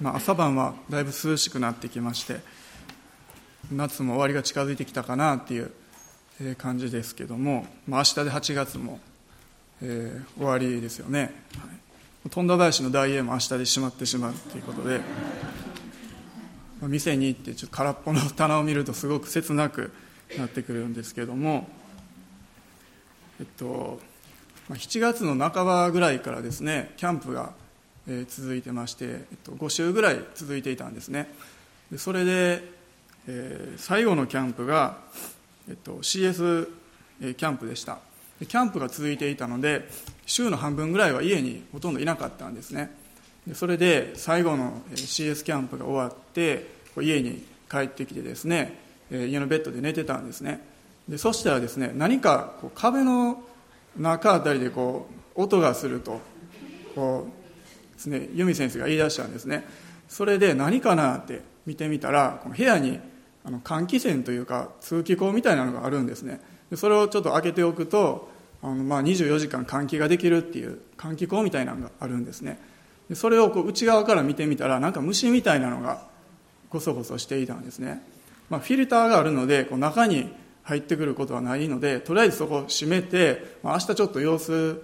[0.00, 2.40] まあ、朝晩はだいぶ涼しくなってきまして
[3.72, 5.70] 夏も終わりが近づいてきたかなっていう
[6.58, 9.00] 感じですけども、まあ、明日で8月も、
[9.82, 11.26] えー、終わりですよね、は
[12.26, 14.98] い、富田林の大英も明日で閉まってしまうということで、
[16.80, 19.92] まあ、店に行ってちょっと空っぽの棚を見るとすごく切なく
[20.38, 21.68] なってくるんですけども
[23.40, 24.00] えっと
[24.68, 27.52] まあ7月の半ばぐらいからですねキャンプが
[28.08, 31.28] え続いてまして、えっと、5週ぐらい続いていたんですね。
[31.90, 32.62] でそれで、
[33.26, 34.98] えー、最後のキャンプが、
[35.68, 36.68] えっと、CS
[37.20, 37.98] キャンプでした。
[38.40, 39.88] でキャンプが続いていたので
[40.26, 42.90] 週の半分ぐらいは家にほとんどいなかったんですね。
[43.46, 46.66] でそれで最後の CS キャンプが終わって
[47.00, 48.78] 家に帰ってきてですね
[49.10, 50.60] 家のベッドで寝てたんですね。
[51.08, 53.42] でそしたらですね何かこう壁の
[53.96, 56.20] 中あたりでこう音がすると
[56.94, 57.43] こう
[57.94, 59.64] ですね由美先生が言い出したんですね。
[60.08, 63.00] それで何かなって見てみたらこの部屋に
[63.44, 66.40] あの換気扇というか通気口みたいなのがあるんですね。
[66.70, 68.28] でそれをちょっと開けておくと
[68.62, 72.58] あのまあ24時間換気ができるっていう換気口みたいなのがあるんですね。
[73.08, 76.06] でそれをこう内側から見てみたらなんか虫みたいなのが
[76.70, 78.02] ゴソゴソしていたんですね、
[78.48, 84.82] まあ、フィルターがあるのでこう中に入ってくることはないのでとりあえずそこを閉めて、まあ、明日ちょっと様子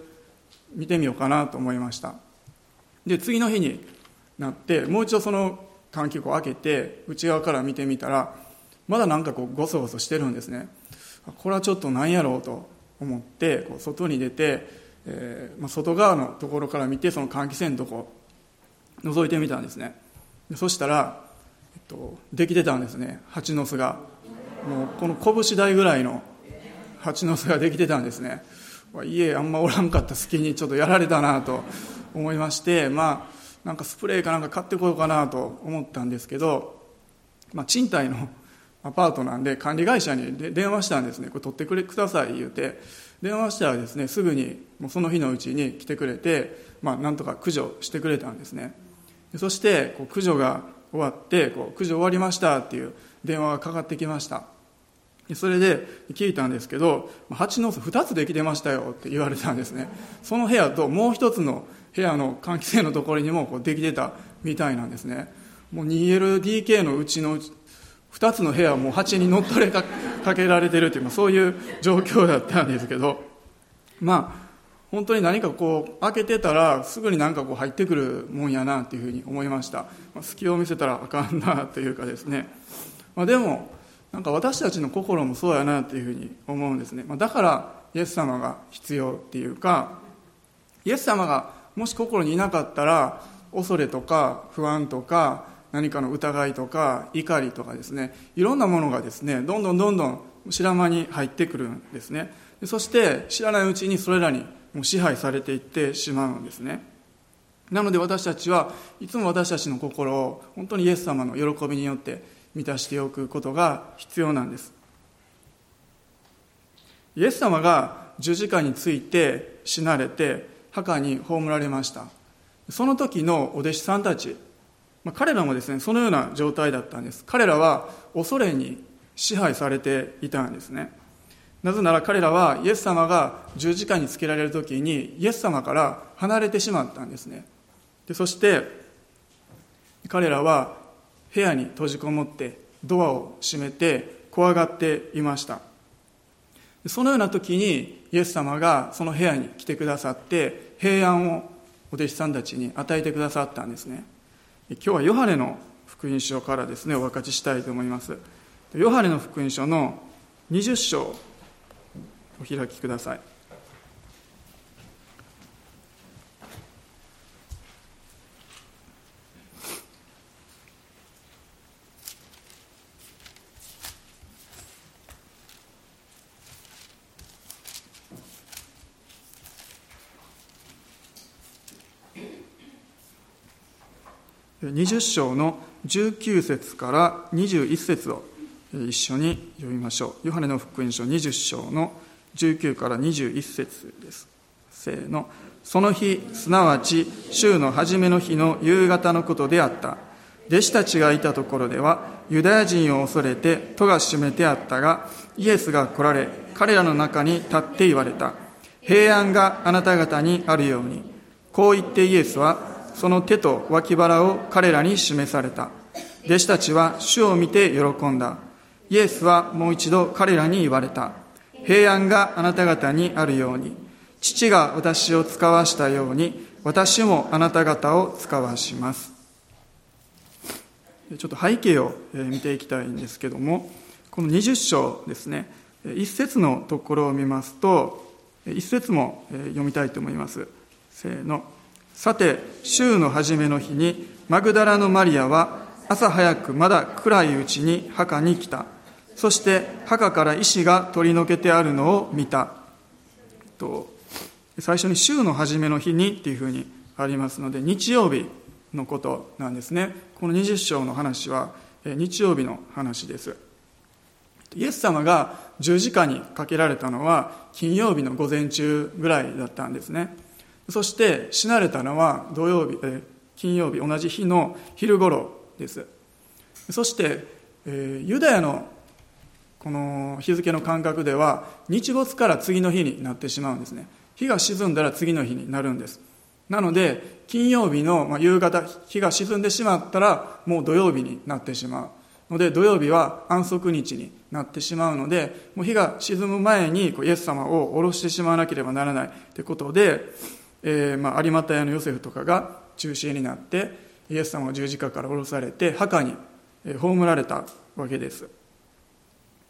[0.75, 2.15] 見てみようかなと思いました。
[3.06, 3.84] で次の日に
[4.39, 5.59] なってもう一度その
[5.93, 8.34] 換気口を開けて内側から見てみたら
[8.89, 10.69] まだなんかこうゴソゴソしてるんですね。
[11.39, 14.67] これはちょっと何やろうと思ってこう外に出て、
[15.06, 18.12] えーまあ、外側のところから見てその換気扇のとこ
[19.05, 20.01] 覗いてみたんですね。
[20.56, 21.23] そしたら、
[21.75, 23.21] えっと、できてたんですね。
[23.28, 24.01] 蜂の巣が。
[24.69, 26.23] もうこの拳台ぐらいの
[27.01, 28.43] 蜂の巣ができてたんですね。
[29.05, 31.63] 家あんまおらんかった隙にちょっとやられたなと
[32.15, 36.83] 思いましてまあなんかスプレーかなんか買ってこようかなと思ったんですけど、
[37.53, 38.29] まあ、賃貸の
[38.83, 41.29] アパートなんで管理会社に電話したんですね。
[41.29, 42.81] これ取ってくれください言うて。
[43.21, 48.73] 電話したらですねすぐにもうその日のうちに来てくれて、まあ、なんとか駆除してくれたんですね。
[49.37, 52.93] そしてこう駆除が終わってこう駆除終わりましたっていう
[53.23, 54.45] 電話がかかってきました。
[55.35, 59.89] それで聞いたんですけど蜂の巣2つできてましたよって言われたんですね。
[60.23, 61.65] その部屋ともう一つの
[61.95, 65.33] 部屋の換気扇のところにもこうできてたみたいなんですね。
[65.73, 67.39] もう 2LDK のうちの
[68.13, 69.85] 2つの部屋はもう蜂に乗っ取れか
[70.35, 73.23] けられてるっていう、そういう状況だったんですけど。
[74.01, 74.51] まあ
[74.91, 79.83] 本当に何かこう開けてたらすぐになんかこう入ってくるもんやなっていうふうに思いました、
[80.15, 82.49] まあ、隙を見せたらあかんなというかですね、
[83.15, 83.71] まあ、でも
[84.12, 89.98] なんか私たちの心もそうやなっていうふうに思うんですね、まあ、だからイエス様が必要っていうか
[90.84, 93.22] イエス様がもし心にいなかったら
[93.53, 98.12] 恐れとか不安とか何かの疑いとか怒りとかですね。
[98.34, 100.20] いろんなものがですねどんどんどんどん
[100.50, 102.32] 知ら間に入ってくるんですね。
[102.65, 104.44] そして知らないうちにそれらに
[104.75, 106.82] もう支配されていってしまうんですね。
[107.70, 114.72] なので私たちはいつも私たちの心を本当にイエス様の喜びによって満たしておくことが必要なんです。
[117.16, 122.06] イエス様が十字架について死なれて墓に葬られました。
[122.69, 124.37] その時のお弟子さんたち、
[125.05, 127.25] まあ、彼らもですねそのような状態だったんです。
[127.27, 128.82] 彼らは恐れに
[129.17, 130.93] 支配されていたんですね。
[131.62, 137.44] なぜなら彼らはイエス様が十字架につけられる時にイエス様から離れてしまったんですね。
[138.06, 138.62] でそして
[140.09, 140.80] 彼らは
[141.35, 145.61] 部屋に閉じこもってドアを閉めて怖がっていました。
[146.87, 151.51] そのような時にイエス様がその部屋に来てくださって平安を
[151.93, 154.05] お弟子さんたちに与えてくださったんですね。
[154.71, 158.17] 今日はヨハネの福音書からですねお分かちしたいと思います。
[158.75, 160.01] ヨハネの福音書の
[160.51, 161.15] 20章
[162.41, 163.30] お開きください。
[184.72, 188.25] 20章の19節から21節を
[188.72, 190.28] 一緒に読みましょう。
[190.28, 191.93] ヨハネの福音書20章の
[192.37, 194.28] 19から21節です。
[194.70, 195.28] せーの。
[195.64, 199.99] その日、すなわち週の初めの日の夕方のことであった。
[200.49, 208.34] 弟子たちがいたところでは、ユダヤ人を恐れて戸が閉めてあったが、イエスが来られ、彼らの中に立って言われた。
[208.81, 211.02] 平安があなた方にあるように。
[211.52, 212.69] こう言ってイエスは
[213.00, 215.70] その手と脇腹を彼らに示された。
[216.26, 218.37] 弟子たちは主を見て喜んだ。
[218.91, 221.12] イエスはもう一度彼らに言われた。
[221.64, 223.75] 平安があなた方にあるように、
[224.20, 229.14] 父が私を使わしたように、私もあなた方を使わします。
[231.17, 233.70] ちょっと背景を見ていきたいんですけども、
[234.11, 235.50] この20章ですね、
[235.97, 238.12] 一節のところを見ますと、
[238.47, 240.47] 一節も読みたいと思います。
[240.91, 241.44] せーの。
[242.00, 248.64] さて、週の初めの日に、マグダラのマリアは朝早くまだ暗いうちに墓に来た。
[249.17, 252.55] そして墓から石が取り除けてあるのを見た。
[253.58, 253.93] と
[254.58, 256.64] 最初に週の初めの日にっていうふうに
[256.97, 258.25] ありますので、日曜日
[258.73, 259.94] のことなんですね。
[260.19, 261.52] この20章の話は
[261.85, 263.37] 日曜日の話です。
[264.56, 270.30] イエス様が十字架にかけられたのは金曜日の午前中ぐらいだったんですね。
[270.70, 273.02] そして死なれたのは土曜日、え
[273.37, 275.87] 金曜日同じ日の昼頃です。
[276.70, 277.25] そして、
[277.67, 278.69] えユダヤの
[279.58, 283.87] この日付の感覚では日没から次の日になってしまうんですね。
[284.14, 286.00] 日が沈んだら次の日になるんです。
[286.49, 291.88] なので、金曜日の夕方、日が沈んでしまったら、もう土曜日になってしまう。
[292.31, 300.05] ので土曜日は安息日になってしまうのでもう日が沈む前にイエス様を降ろしてしまわなければならないということで、
[300.62, 306.15] えーまあ、有馬屋のヨセフとかが中心になってイエス様が十字架から降ろされて墓に
[306.65, 307.45] 葬られた
[307.77, 308.29] わけです。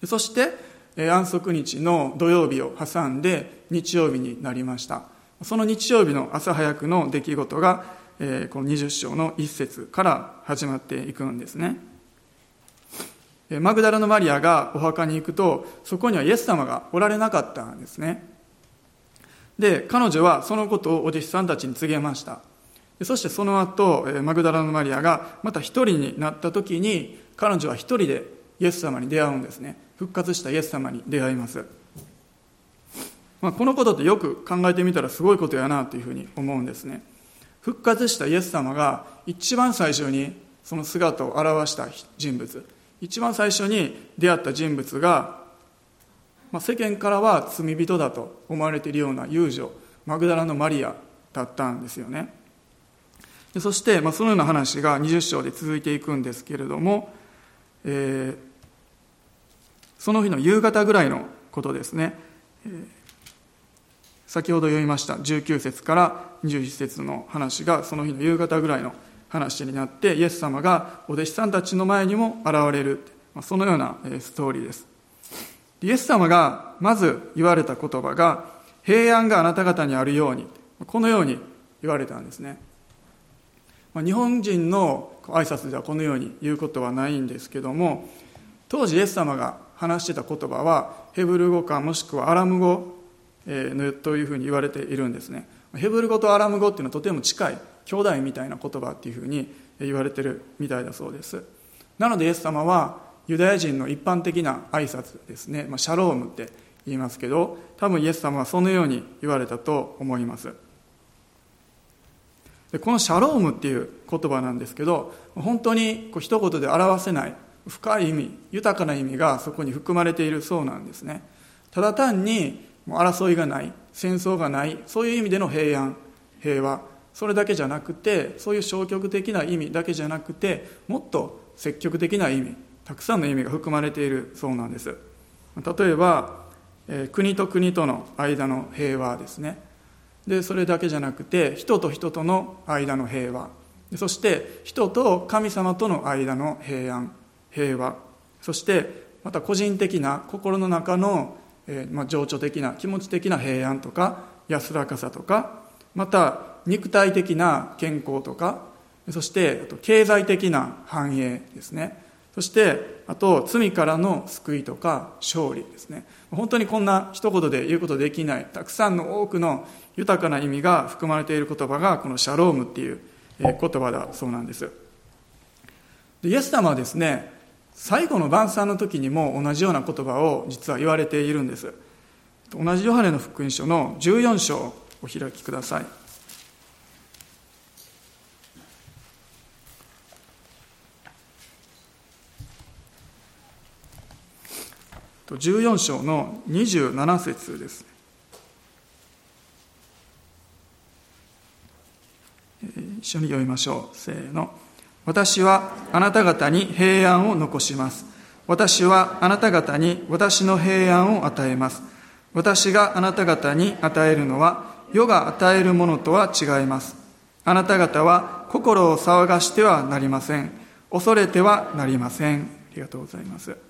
[0.05, 0.71] そして
[1.11, 5.03] 安息日の土曜日を挟んで日曜日になりました。
[5.43, 7.85] その日曜日の朝早くの出来事が
[8.19, 11.79] この20章の一節から始まっていくんですね。
[13.61, 18.23] マグダラのマリアがお墓に行くと、そこにはイエス様がおられなかったんですね。
[19.61, 22.41] で、彼女はそのことをお弟子さんたちに告げました。
[23.03, 28.25] そしてその後、マグダラのマリアがまた一人になった時に、彼女は一人で
[28.59, 29.77] イエス様に出会うんですね。
[29.97, 31.65] 復活したイエス様に出会います。
[33.41, 37.03] まあ、このことってよく考えてみたらすごいことやなというふうに思うんですね。
[37.61, 42.67] 復活したイエス様が一番最初にその姿を現した人物。
[43.01, 45.40] 一番最初に出会った人物が、
[46.53, 49.71] まあ、世間からは罪人だと思われているような遊女
[50.07, 50.95] マグダラのマリア
[51.33, 52.35] だったんですよね。
[53.59, 57.13] そして、まあ、そのような話が20章で続いていくんですけれども、
[57.85, 58.37] えー、
[59.99, 62.15] その日の夕方ぐらいのことですね、
[62.65, 62.85] えー、
[64.29, 68.93] 先ほど読みました19節から21節の話がその日の夕方ぐらいの
[69.29, 73.01] 話になってイエス様がお弟子さんたちの前にも現れる
[73.43, 74.90] そのようなストーリーです。
[75.83, 78.45] イエス様がまず言われた言葉が
[78.83, 80.47] 平安があなた方にあるように
[80.87, 81.39] このように
[81.83, 82.59] 言われたんですね。
[83.95, 88.09] 日本人の挨拶ではこのように言うことはないんですけども
[88.69, 92.95] 当時イエス様が話してた言葉はヘブル語かもしくはアラム語
[93.45, 95.49] というふうに言われているんですね。
[95.75, 101.43] ヘブル語とアラム語っていうのはとても近い兄弟みたいな言葉っていうふうに言われてるみたいだそうです。
[101.99, 106.51] なのでイエス様はユダヤ人の一般的な挨拶ですね、まあ、シャロームって
[106.85, 110.53] 言いますけど多分イエス様はそのように言われたと思います。
[112.73, 117.35] でこのシャロームっていう言葉なんですけど本当にこう一言で表せない
[117.69, 121.23] 深い意味豊かな意味がそこに含まれているそうなんですね。
[121.71, 125.97] ただ単にもう争いがない戦争がないそういう意味での平安
[126.41, 126.81] 平和
[127.15, 132.57] それだけじゃなくてそういう消極的な意味だけじゃなくてもっと積極的な意味
[132.91, 134.97] たくさんの意味が含まれているそうなんです。
[135.79, 136.41] 例えば、
[136.89, 139.63] え、国と国との間の平和ですね。
[140.27, 143.51] でそれだけじゃなくて人と人との間の平和。
[143.95, 147.13] そして人と神様との間の平安
[147.53, 147.95] 平和。
[148.43, 151.37] そしてまた個人的な心の中の、
[151.69, 155.61] えま、情緒的な気持ち的な平安とか安らかさとか
[155.95, 158.69] また肉体的な健康とか。
[159.11, 162.10] そしてあと経済的な繁栄ですね。
[162.35, 166.07] そしてあと罪からの救いとか勝利ですね。
[166.31, 168.47] 本当にこんな一言で言うことできない。
[168.53, 173.01] たくさんの多くの豊かな意味が含まれている言葉がこのシャロームっていう
[173.41, 174.71] 言葉だそうなんです。
[176.23, 177.33] でイエス様はですね
[177.73, 181.73] 最後の晩餐の時にも同じような言葉を実は言われているんです。
[182.51, 186.00] 同じヨハネの福音書の14章をお開きください。
[195.37, 197.85] 14章の27節です。
[203.01, 203.97] 一緒に読みましょう。
[203.97, 204.53] せーの。
[205.07, 208.05] 私はあなた方に平安を残します。
[208.47, 211.83] 私はあなた方に私の平安を与えます。
[212.35, 216.97] 私があなた方に与えるのは世が与えるものとは違います。
[217.45, 220.51] あなた方は心を騒がしてはなりません。
[220.91, 222.43] 恐れてはなりません。
[222.73, 223.70] ありがとうございます。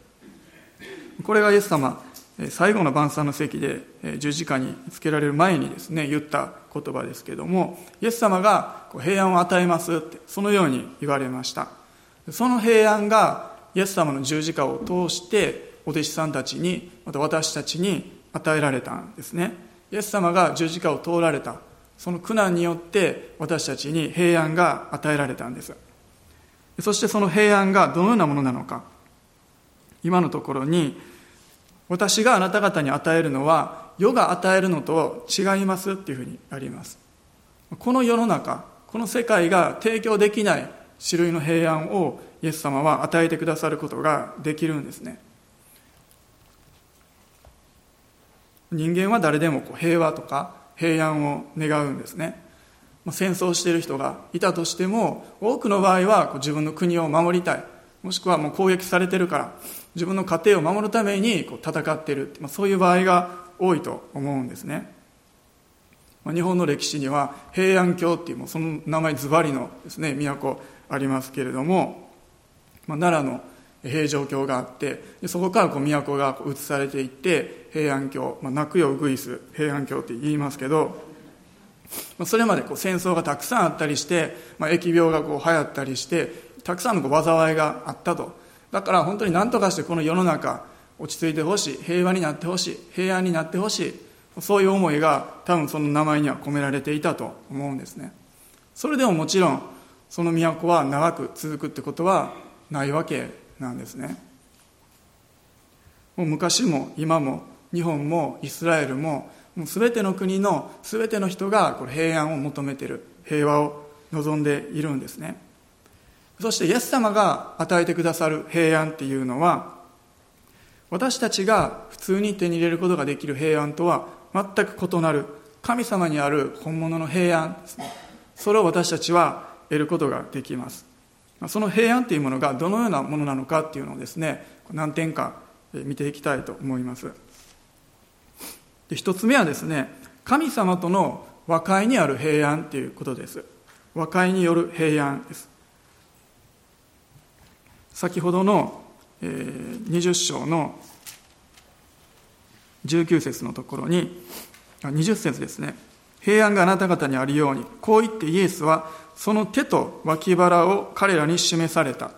[1.22, 2.02] これがイエス様
[2.48, 3.82] 最後の晩餐の席で
[4.18, 11.68] 十字架につけられる前にですね言った言葉ですけどもイエス様が平安を与えますってそのように言われました。
[12.30, 19.54] その平安がイエス様の十字架を通してお弟子さんたちにまた私たちに与えられたんですね。
[19.90, 21.56] イエス様が十字架を通られた。
[21.98, 25.74] その苦難によって私たちに平安が与えられたんです。
[26.80, 28.84] そしてその平安がどのようなものなのか。
[30.02, 30.98] 今のところに
[31.90, 36.99] 私があなた方に与えるのは世が与えるのと違いますっていうふうにあります。
[37.78, 40.70] この世の中この世界が提供できない
[41.04, 45.20] 種類の平安をイエス様は与えてくださることができるんですね。
[48.70, 52.40] 人間は誰でもこう平和とか平安を願うんですね。
[53.11, 57.64] 戦争している人がいたとしても多くの場合は自分の国を守りたい。
[58.04, 59.52] もしくはもう攻撃されてるから
[59.94, 64.92] 自分の家庭を守るためにこう戦っている、まあ、そういう場合が多いと思うんですね、
[66.25, 72.11] まあ、日本の歴史には平安京っていうもうその名前ズバリのですね都ありますけれども、
[72.87, 73.40] まあ、奈良の
[73.82, 81.11] 平城京があってそこからこう都が移されていって平安京、まあ、泣くよウグイス平安京って言いますけど
[82.25, 86.30] それまでこう戦争がたくさんあったりして、まあ、疫病がこう流行ったりして
[86.62, 88.38] たくさんのこう災いがあったと。
[88.70, 90.64] だから本当に何とかしてこの世の中
[90.98, 93.94] 落ち着いてほしい平和になってほしい平安になってほしい
[94.40, 98.12] そういう思いが多分その名前には込められていたと思うんですね。
[98.74, 99.62] それでももちろん
[100.08, 102.32] その都は長く続くってことは
[102.70, 104.16] ないわけなんですね。
[106.16, 115.36] もう昔も今も日本もイスラエルももう全ての国の全ての人がこれ平安を求めている平和を望んでいるんですね。
[116.40, 119.78] そしてイエス様が与えてくださる平安っていうのは
[120.90, 125.26] 私たちが普通に手に入れることができる平安とは全く異なる
[125.62, 127.92] 神様にある本物の平安ですね
[128.40, 130.87] それを私たちは得ることができます。
[131.47, 135.35] その平安というものがどのようなものなのかっていうのをですね何点か
[135.75, 137.12] 見ていきたいと思います。
[138.88, 139.88] で一つ目はですね
[140.25, 143.44] 神様との和解にある平安ということです。
[143.94, 145.50] 和解による平安です。
[147.92, 148.82] 先ほどの
[149.23, 150.78] 20章の
[152.87, 154.25] 19節のところに
[154.82, 155.76] 20節ですね。
[156.20, 162.12] 平安があなた方にあるようにこう言ってイエスはその手と脇腹を彼らに示された。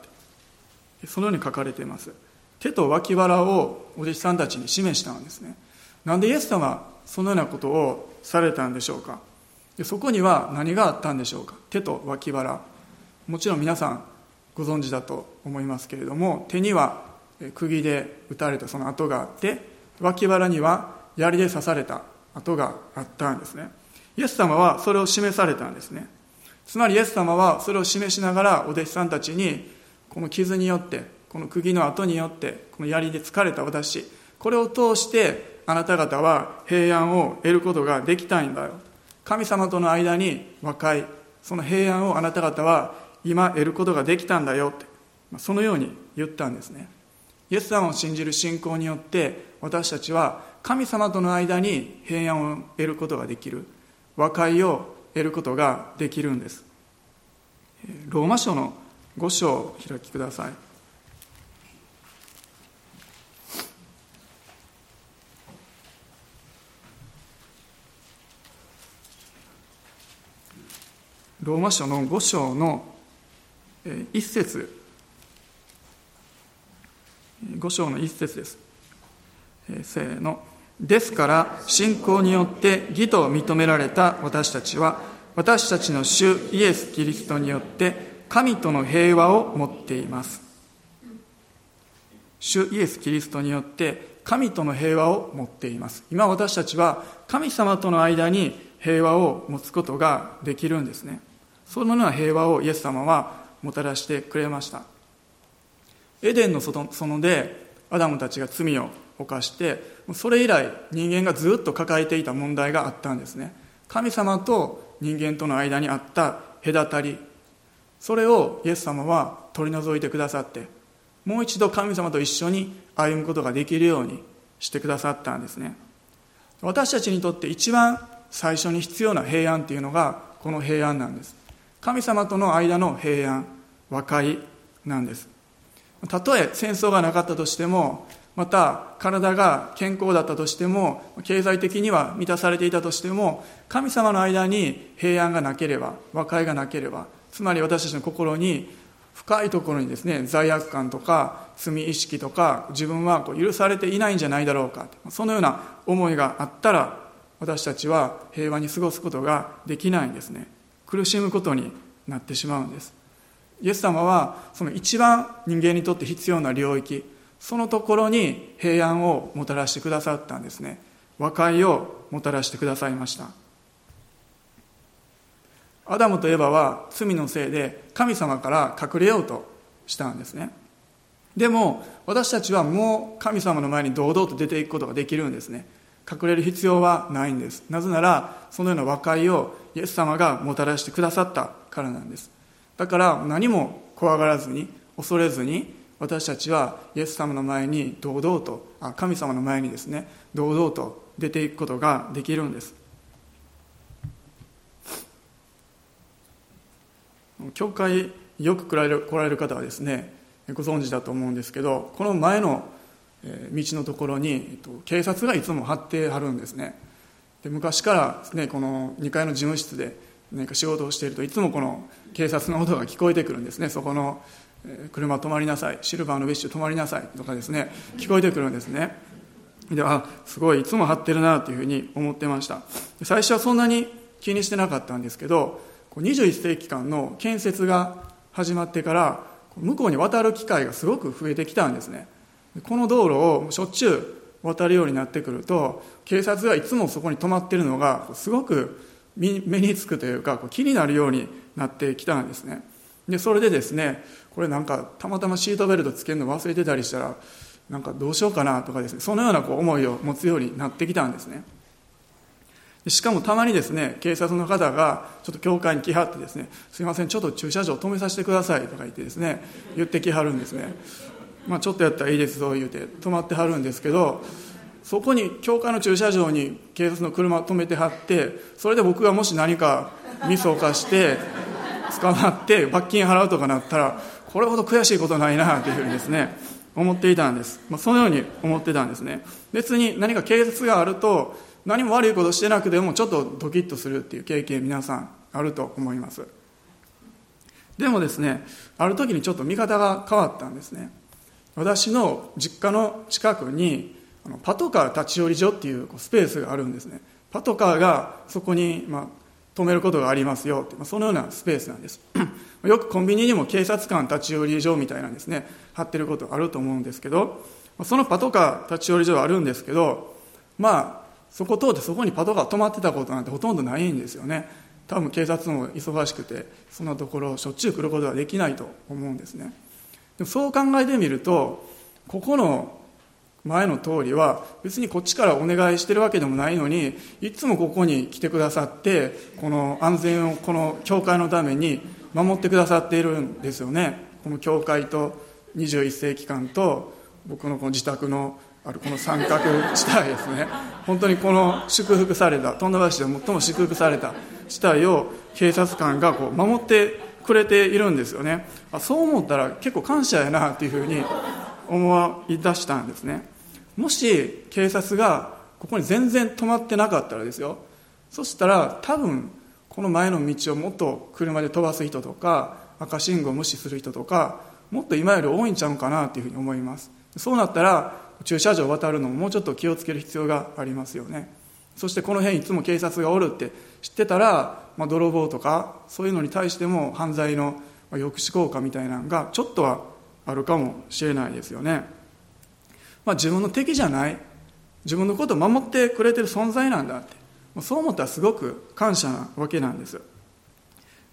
[1.06, 2.12] そのように書かれています。
[2.60, 5.56] 手と脇腹をお弟子さんたちに示したんですね。
[6.04, 9.18] なんでイエス様はそのようなことをされたんでしょうか。
[9.82, 11.56] そこには何があったんでしょうか。
[11.70, 12.60] 手と脇腹。
[13.26, 14.04] もちろん皆さん
[14.54, 17.04] ご存知だと思いますけれども手には
[17.54, 19.60] 釘で打たれたその跡があって
[20.00, 22.02] 脇腹には槍で刺された
[22.34, 23.70] 跡があったんですね。
[24.16, 26.06] イエス様はそれを示されたんですね。
[26.66, 29.70] つまりイエス様はそれを示しながらお弟子さんたちに
[30.08, 34.04] この傷によってこの釘の跡によってこの槍で疲れた私
[34.38, 38.72] これを通してあなた方は平安を得ることができたいんだよ。
[39.24, 41.04] 神様との間に和解
[41.42, 42.94] その平安をあなた方は
[43.24, 44.86] 今得ることができたんだよって。
[45.38, 46.88] そのように言ったんですね。
[47.50, 53.66] イエス様を信じる信仰によって私たちは神様との間に平安を得ることができる。
[54.16, 56.64] 和解を得ることができるんです。
[58.08, 58.74] ローマ書の
[59.18, 60.52] 5章を開きください。
[71.42, 72.91] ローマ書の5章の
[73.84, 74.82] 1節。
[77.44, 78.58] 5章の1節です。
[79.82, 80.42] せーの。
[80.80, 85.00] ですから信仰によって義と認められた私たちは
[85.36, 90.40] 私たちの主イエス・キリストによって神との平和を持っています。
[92.40, 96.04] 主イエス・キリストによって神との平和を持っています。
[96.10, 101.20] 今私たちは神様との間に平和を持つことができるんですね。
[101.66, 104.82] そのような平和をイエス様はもたらしてくれました。
[106.22, 108.88] エデンの園でアダムたちが罪を
[109.18, 109.82] 犯して
[110.14, 113.54] それ以来人間がずっと抱えていた問題があったんですね。
[113.88, 117.18] 神様と人間との間にあった隔たり。
[118.00, 120.66] それをイエス様は取り除いてくださって
[121.24, 124.20] もう一度神様と一緒に歩むことができるように
[124.58, 125.76] してくださったんですね。
[126.60, 128.00] 私たちにとって一番
[128.30, 131.34] 最初に必要な平安っていうのがこの平安なんです。
[131.82, 133.46] 神様との間の平安
[133.90, 134.38] 和解
[134.86, 135.28] なんです。
[136.08, 148.70] たとえ戦争がなかったとしてもまた体が健康だったとしても経済的には満たされていたとしても神様の間に平安がなければ和解がなければつまり私たちの心に
[149.14, 156.98] 深いところにですね罪悪感とか罪意識とか自分はこう許されていないんじゃないだろうかそのような思いがあったら
[157.38, 160.61] 私たちは平和に過ごすことができないんですね。
[160.92, 161.72] 苦しむことに
[162.06, 162.92] なってしまうんです。
[163.62, 167.02] イエス様はその一番人間にとって必要な領域
[167.40, 170.78] そのところに平安をもたらしてくださったんですね。
[171.18, 173.30] 和解をもたらしてくださいました。
[175.86, 179.50] アダムとエバは罪のせいで神様から隠れようと
[179.86, 180.50] したんですね。
[181.34, 185.64] でも私たちはもう神様の前に堂々と出ていくことができるんですね。
[186.10, 187.64] 隠れる必要はないんです。
[187.70, 192.30] なぜならそのような和解をイエス様がもたらしてくださったからなんです。
[192.76, 202.74] だから何も怖がらずに恐れずに私たちはイエス様の前に堂々とあ神様の前にですね堂々と出ていくことができるんです。
[207.54, 210.12] 教会よく来られる来られる方はですね
[210.52, 212.68] ご存知だと思うんですけどこの前の
[213.24, 216.76] 道のところに警察がいつも張ってはるんですね。
[217.42, 219.96] で昔からですねこの2階の事務室で
[220.32, 223.68] 何か仕事をしているといつもこの警察の音が聞こえてくるんですね。
[223.68, 224.22] そこの
[224.92, 225.78] 車止まりなさい。
[225.82, 227.08] シルバーのビッツ止まりなさい。
[227.16, 227.72] とかですね。
[227.96, 228.96] 聞こえてくるんですね。
[229.70, 232.62] であすごいいつも張ってるなというふうに思ってました。
[233.02, 233.86] 最初はそんなに
[234.20, 235.60] 気にしてなかったんですけど
[235.96, 237.96] 21世紀館の建設が
[238.32, 239.24] 始まってから
[239.56, 242.06] 向こうに渡る機会がすごく増えてきたんですね。
[242.62, 243.14] この道路
[243.46, 248.80] をしょっちゅう渡るようになってくると警察がいつもそこに止まっているのがすごく
[249.16, 252.62] 目につくというか気になるようになってきたんですね。
[253.08, 257.16] でそれでですねこれなんかたまたまシートベルトつけるの忘れてたりしたら
[257.68, 261.42] なんかどうしようかなとかですねそのようなこう思いを持つようになってきたんですね。
[262.88, 269.40] しかもたまにですね警察の方がちょっと教会に来はってですねすいませんちょっと駐車場止めさせてくださいとか言ってですね
[269.76, 270.74] 言ってきはるんですね。
[271.46, 274.22] まあちょっとやったらいいですそう言うて止まってはるんですけど
[274.82, 279.92] そこに教会の駐車場に警察の車を止めてはってそれで僕がもし何か
[280.28, 281.16] ミスを犯して
[282.00, 284.00] 捕まって罰金払うとかなったら
[284.32, 286.34] これほど悔しいことないなというふうにですね
[286.74, 289.22] 思っていたんです、まあ、そのように思ってたんですね。
[289.52, 296.26] 別に何か警察があると何も悪いことしてなくてもちょっとドキッとするっていう経験皆さんあると思います。
[297.76, 298.42] でもですね
[298.78, 300.90] ある時にちょっと見方が変わったんですね。
[301.54, 303.96] 私の実家の近くに
[304.42, 307.00] パトカー立ち寄り所っていうスペースがあるんですね。
[307.30, 309.06] パトカーがそこに、まあ、
[309.54, 312.00] 止めることがありますよって、まあ、そのようなスペースなんです。
[312.64, 315.46] よくコンビニにも警察官立ち寄り所みたいなんですね。
[315.74, 317.44] 貼ってることあると思うんですけど
[317.84, 320.14] そのパトカー立ち寄り所はあるんですけど
[320.58, 324.48] まあそこ通ってそこにパトカー止まってたことなんてほとんどないんですよね。
[324.86, 329.52] 多分警察も忙しくてそんなところしょっちゅう来ることはできないと思うんですね。
[330.26, 331.66] そう考えてみると
[332.08, 332.78] ここの
[333.44, 341.80] 前の通りは別にこっちからお願いしてるわけでもないのにいつもここに来てくださってこの安全をこの教会のために
[342.14, 343.98] 守ってくださっているんですよね。
[344.22, 345.20] この教会と
[345.56, 346.92] 21世紀間と
[347.26, 350.46] 僕のこの自宅のあるこの三角地帯ですね。
[350.86, 354.14] 本当にこの祝福された富田橋で最も祝福された
[354.48, 358.46] 地帯を警察官がこう守ってくれているんですよね。
[358.70, 361.02] あそう思ったら結構感謝やなっていうふうに
[361.68, 363.28] 思い出したんですね。
[363.76, 367.58] もし警察がここに全然止まってなかったらですよ。
[368.10, 369.30] そしたら多分
[369.68, 376.90] この前の道をもっと車で飛ばす人とか赤信号を無視する人とかもっと今より多いんちゃうかなというふうに思います。
[377.16, 381.32] そうなったら駐車場を渡るのももうちょっと気をつける必要がありますよね。
[381.76, 383.50] そしてこの辺いつも警察がおるって
[383.82, 389.84] 知ってたら、まあ、泥棒とかそういうのに対しても犯罪の抑止効果みたいなのがちょっとは
[390.24, 391.84] あるかもしれないですよね、
[393.04, 394.16] まあ、自分の敵じゃない。
[394.84, 397.22] 自分のことを守ってくれてる存在なんだって。
[397.60, 400.00] そう思ったらすごく感謝なわけなんです。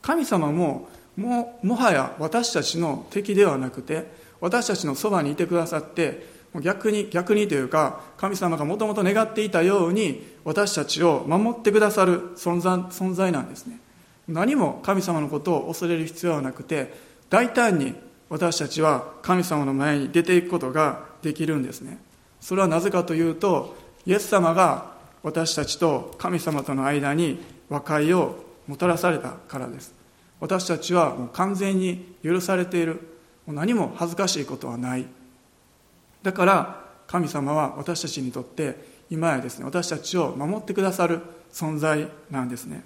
[0.02, 13.80] 神様もももはや私たちの敵ではなくて私たちのそばにいてくださって逆に逆にというか神様がもともと願っていたように私たちを守ってくださる存在存在なんですね。
[14.28, 16.94] 何も神様のことを恐れる必要はなくて
[17.30, 17.94] 大胆に
[18.30, 22.00] 私たちは神様の前に出ていくことができるんですね。
[22.40, 29.94] それはなぜかというとイエス様が私たちと神様との間に和解をもたらされたからです。
[30.40, 33.02] 私たちはもう完全に許されている。
[33.48, 35.06] 何も恥ずかしいことはない。
[36.24, 38.76] だから神様は私たちにとって
[39.10, 42.84] 今やですね私たちを守ってくださる存在なんですね。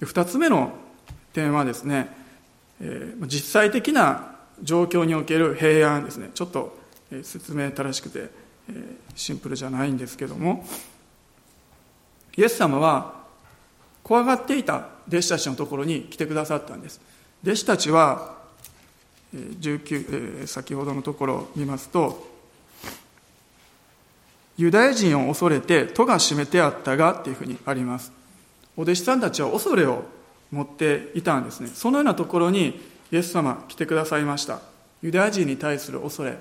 [0.00, 0.72] 2つ目の
[1.32, 2.14] 点はですね、
[2.80, 6.30] えー、実際的な状況における平安ですね。
[6.34, 6.78] ちょっと
[7.22, 8.30] 説明正しくて、
[8.68, 10.64] えー、シンプルじゃないんですけども。
[12.36, 13.24] イエス様は
[14.04, 17.00] 怖がっていた弟子たちのところに来てくださったんです。
[17.42, 18.37] 弟子たちは
[19.34, 22.26] 19、先ほどのところを見ますと
[24.56, 28.12] ユダヤ人を恐れて戸が閉めてあったがっていうふうにあります。
[28.76, 30.02] お弟子さんたちは恐れを
[30.50, 31.68] 持っていたんですね。
[31.72, 32.80] そのようなところに
[33.12, 34.60] イエス様来てくださいました。
[35.00, 36.36] ユダヤ人に対する恐れ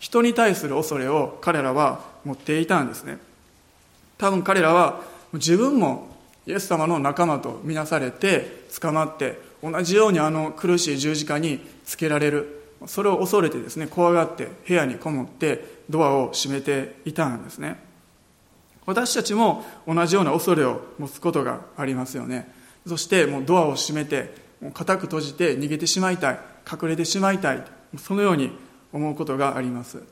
[0.00, 3.18] 人に対する恐れを彼らは持っていたんですね。
[4.18, 5.00] 多分彼らは
[5.32, 6.08] 自分も
[6.46, 12.58] イエス様の仲間とみなされて捕まって同じようにあの苦しい十字架につけられる。
[12.86, 17.80] それを恐れてですね怖がって部屋にこもってドアを閉めていたんですね。
[18.86, 22.52] 私たちも同じような恐れを持つことがありますよね。
[22.86, 27.64] そしてもうドアを閉めてもう固く閉じて逃げてしまいたい隠れてしまいたい
[27.98, 28.50] そのように
[28.92, 30.02] 思うことがあります。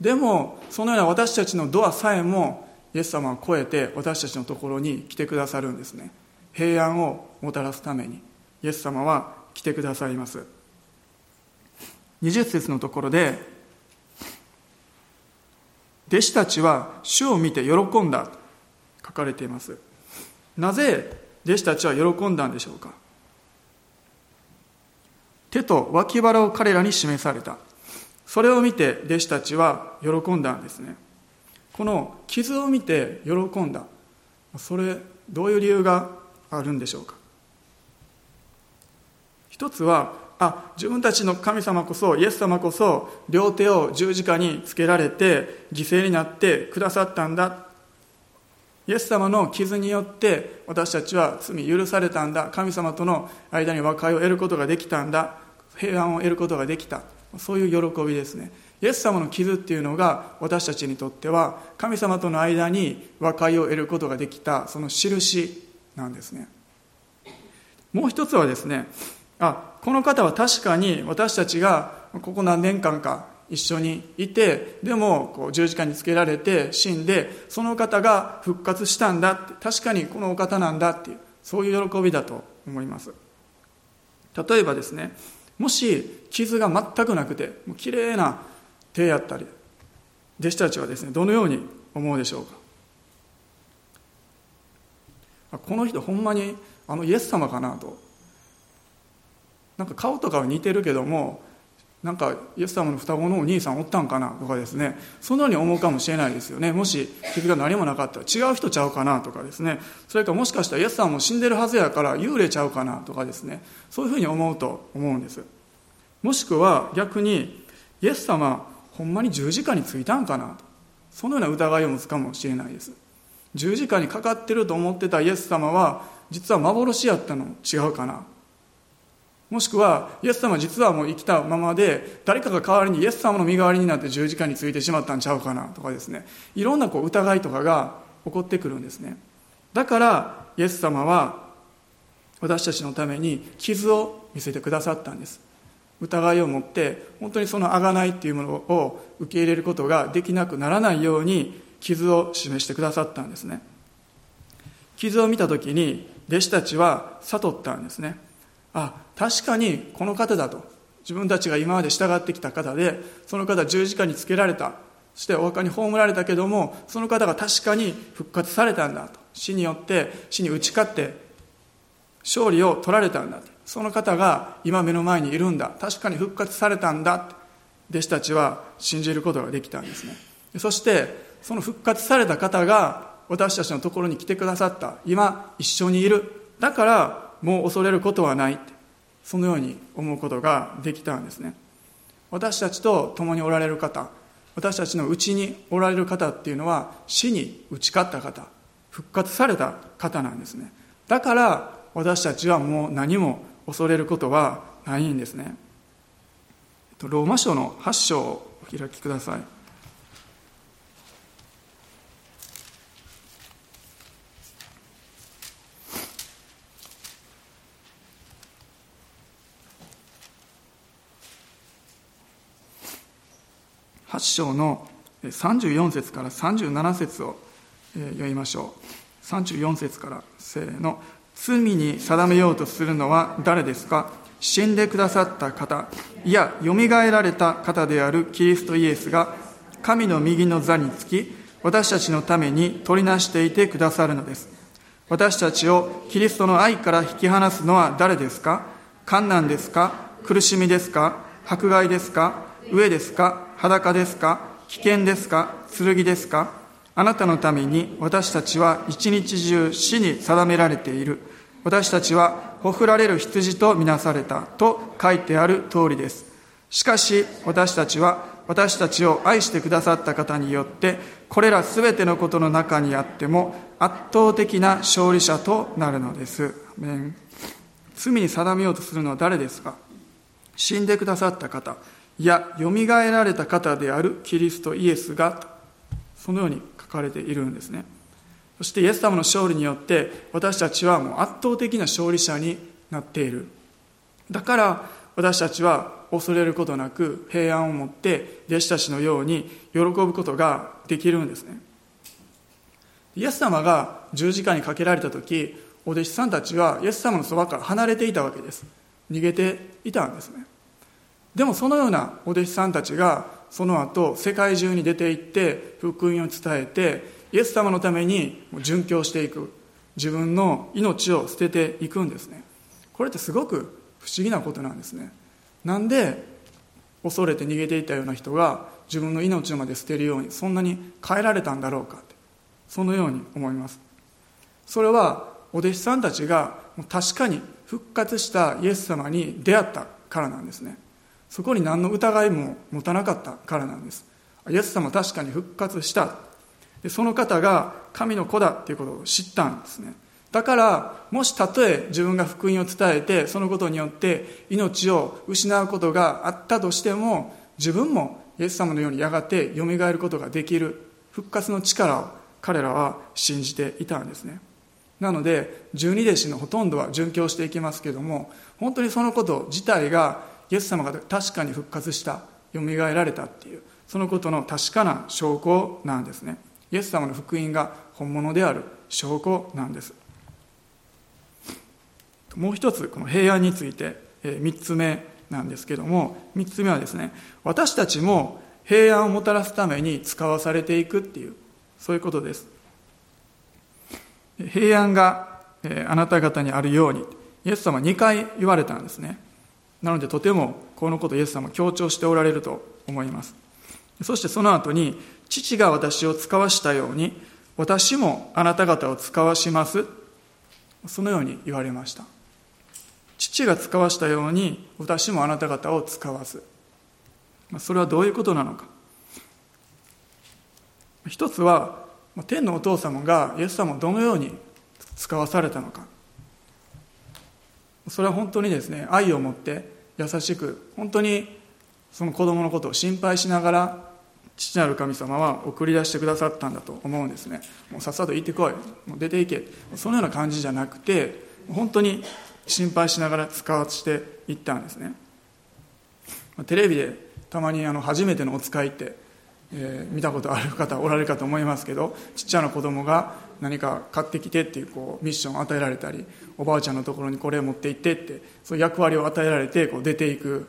[0.00, 6.12] でもそのような私たちのドアさえもイエス様を超えて私たちのところに来てくださるんですね。
[6.52, 8.25] 平安をもたらすために。
[8.66, 10.44] イエス様は来てくださいます。
[12.20, 13.38] 20節のところで
[16.08, 17.70] 弟子たちは主を見て喜
[18.02, 18.32] んだと
[19.06, 19.78] 書かれています。
[20.58, 22.90] なぜ弟子たちは喜んだんでしょうか。
[25.50, 27.58] 手と脇腹を彼らに示された。
[28.26, 30.96] それを見て弟子たちは喜んだんですね。
[31.72, 33.84] この傷を見て喜んだ。
[34.58, 34.96] それ
[35.30, 36.10] どういう理由が
[36.50, 37.25] あるんでしょうか。
[39.56, 47.64] 一つはあ自分たちの神様こそイエス様こそ両手を十字架につけられて犠牲になってくださったんだ。
[48.86, 52.50] イエス様の傷によって私たちは罪許されたんだ。
[52.50, 55.38] 神様との間に和解を得ることができたんだ。
[55.78, 57.00] 平安を得ることができた。
[57.38, 58.52] そういう喜びですね。
[58.82, 65.66] イエス様の傷っていうのが私たちにとっては神様との間に和解を得ることができたその印
[65.96, 66.46] なんですね。
[67.94, 68.86] もう一つはですね
[69.38, 83.12] あこの方は確かに私たちがここ何年間か一緒にいてでもこう十字架につけられて死んでその方が復活したんだって確かにこのお方なんだっていうそういう喜びだと思います。
[84.48, 85.14] 例えばですね
[85.58, 88.42] もし傷が全くなくてもう綺麗な
[88.92, 89.46] 手やったり
[90.40, 91.60] 弟子たちはですねどのように
[91.94, 92.46] 思うでしょう
[95.52, 95.58] か？
[95.58, 96.56] この人ほんまに
[96.88, 97.96] あのイエス様かなと
[99.76, 101.42] なんか顔とかは似てるけども
[102.02, 104.96] なんかイエス様の双子のお兄さんおったんかなとかですね。
[105.20, 106.70] そのように思うかもしれないですよね。
[106.70, 109.80] もし傷が何もなかったら違う人ちゃうかなとかですね。
[110.06, 113.60] それかもしかしたらイエス様も死んでるはずやから幽霊ちゃうかなとかですね。
[113.90, 115.42] そういうふうに思うと思うんです。
[116.22, 117.64] もしくは逆に
[118.00, 120.64] イエス様ほんまに十字架についたんかなと。
[121.10, 122.92] そのような疑いを持つかもしれないです。
[123.56, 128.24] 十字架にかかってると思ってたイエス様は実は幻やったの違うかな。
[129.50, 136.26] もしくは、イエス様実はもう生きたままで、誰かが代わりにイエス様の身代わりになって十字架についてしまったんちゃうかなとかですね。
[136.56, 139.16] いろんなこう疑いとかが起こってくるんですね。
[139.72, 141.46] だから、イエス様は
[142.40, 145.40] 私たちのために傷を見せてくださったんです。
[146.00, 153.62] 疑いを持って、本当にその贖いっていうものを受け入れることができなくならないように、傷を示してくださったんですね。
[154.96, 158.25] 傷を見た時に、弟子たちは悟ったんですね。
[158.76, 160.76] あ確かにこの方だと。
[161.00, 164.72] 自分たちが今まで従ってきた方でその方十字架につけられた。
[165.14, 169.18] そしてお墓に葬られたけどもその方が確かに復活されたんだと。
[169.32, 171.14] 死によって死に打ち勝って
[172.22, 175.70] 勝利を取られたんだその方が今目の前にいるんだ。
[175.80, 177.30] 確かに復活されたんだ。
[177.88, 180.16] 弟子たちは信じることができたんですね。
[180.58, 184.96] そしてその復活された方が私たちのところに来てくださった。
[185.06, 186.50] 今一緒にいる。
[186.60, 188.58] だからもう恐れることはない。
[189.24, 191.54] そのように思うことができたんですね。
[192.30, 194.08] 私たちと共におられる方
[194.54, 198.46] 私たちのうちにおられる方っていうのは死に打ち勝った方
[198.90, 200.72] 復活された方なんですね。
[201.08, 205.56] だから私たちはもう何も恐れることはないんですね。
[207.02, 209.55] ローマ書の8章をお開きください。
[224.16, 224.88] 8章の
[225.22, 227.36] 34節から37節を
[227.92, 228.74] 読みましょ
[229.22, 229.26] う。
[229.26, 231.02] 34節からせーの。
[231.34, 234.10] 罪に定めようとするのは誰ですか？
[234.40, 235.88] 死んでくださった方。
[236.24, 239.36] いやよみがえられた方であるキリストイエスが
[239.82, 244.48] 神の右の座につき私たちのために取りなしていてくださるのです。
[245.10, 248.64] 私たちをキリストの愛から引き離すのは誰ですか？
[249.04, 249.92] 観難ですか？
[250.24, 251.22] 苦しみですか？
[251.44, 252.46] 迫害ですか？
[252.70, 253.45] 飢えですか？
[253.66, 254.40] 裸ですか？
[254.68, 255.52] 危険ですか？
[255.76, 256.52] 剣ですか？
[256.94, 261.18] あなたのために私たちは一日中死に定められている。
[261.64, 266.26] 私たちはほふられる羊とみなされたと書いてある通りです。
[266.70, 276.54] しかし私たちは私たちを愛してくださった方によってこれらすべてのことの中にあっても圧倒的な勝利者となるのです。
[277.96, 279.74] 罪に定めようとするのは誰ですか？
[280.54, 281.76] 死んでくださった方。
[282.18, 285.56] いや、よみがえられた方であるキリストイエスが、
[286.16, 287.84] そのように書かれているんですね。
[288.58, 292.56] そしてイエス様の勝利によって私たちはもう圧倒的な勝利者に
[292.90, 293.46] なっている。
[294.30, 301.60] だから私たちは恐れることなく平安を持って弟子たちのように喜ぶことができるんですね。
[303.14, 308.64] イエス様が十字架にかけられた時、お弟子さんたちはイエス様のそばから離れていたわけです。
[309.10, 310.45] 逃げていたんですね。
[311.36, 319.52] でもそのようなお弟子さんたちがその後世界中に出て行って福音を伝えてイエス様のために殉教していく
[319.96, 322.42] 自分の命を捨てていくんですね。
[322.94, 325.12] これってすごく不思議なことなんですね。
[325.62, 326.24] なんで
[327.02, 332.14] 恐れて逃げていたような人が自分の命まで捨てるようにそんなに変えられたんだろうかって
[332.66, 333.78] そのように思います。
[334.64, 340.78] それはお弟子さんたちが確かに復活したイエス様に出会ったからなんですね。
[341.28, 344.06] そこに何の疑いも持たなかったからなんです。
[344.48, 346.14] イエス様確かに復活した。
[346.82, 349.94] でその方が神の子だっていうことを知ったんですね。
[350.32, 360.82] だからもしたとえ自分が福音を伝えてそのことによって命を失うことがあったとしても自分もイエス様のようにやがてよみがえることができる。
[361.10, 362.08] 復活の力を
[362.42, 364.38] 彼らは信じていたんですね。
[365.00, 376.38] なので十二弟子のほとんどは殉教していきますけれども本当にそのこと自体がイエス様が確かに復活したよみがえられたっていうそのことの確かな証拠なんですね。
[376.70, 379.94] イエス様の福音が本物である証拠なんです。
[382.34, 387.12] もう一つこの平安について3つ目なんですけども3つ目はですね
[387.44, 391.34] 私たちも平安をもたらすために使わされていくっていう
[391.78, 392.46] そういうことです。
[394.38, 395.40] 平安が
[395.88, 397.04] あなた方にあるように
[397.44, 399.18] イエス様は2回言われたんですね。
[399.86, 403.36] なのでとてもこのことイエス様は強調しておられると思います。
[404.02, 407.22] そしてその後に父が私を使わしたように
[407.56, 409.84] 私もあなた方を使わします。
[410.88, 412.02] そのように言われました。
[413.16, 416.42] 父が使わしたように私もあなた方を使わす
[417.58, 418.64] それはどういうことなのか。
[421.06, 421.86] 一つは
[422.26, 424.34] 天のお父様がイエス様をどのように
[424.96, 425.86] 使わされたのか。
[427.88, 431.28] それは本当にですね愛を持って優しく本当に
[431.90, 433.86] その子供のことを心配しながら
[434.36, 437.40] 父なる神様は送り出してくださったんだと思うんですね。
[437.70, 438.52] もうさっさと行ってこい。
[438.88, 439.48] もう出て行け。
[439.76, 441.14] そのような感じじゃなくて
[441.48, 442.04] 本当に
[442.46, 444.92] 心配しながら使わせていったんですね。
[446.46, 448.96] テレビでたまにあの初めてのお使いって、
[449.52, 456.04] えー、見たことある方おられるかと思いますけどちっちゃな子供が何か買ってきてっていうこうミッションを与えられたり
[456.38, 460.46] おばあちゃんのところにこれを持って行ってってそういう役割を与えられてこう出ていく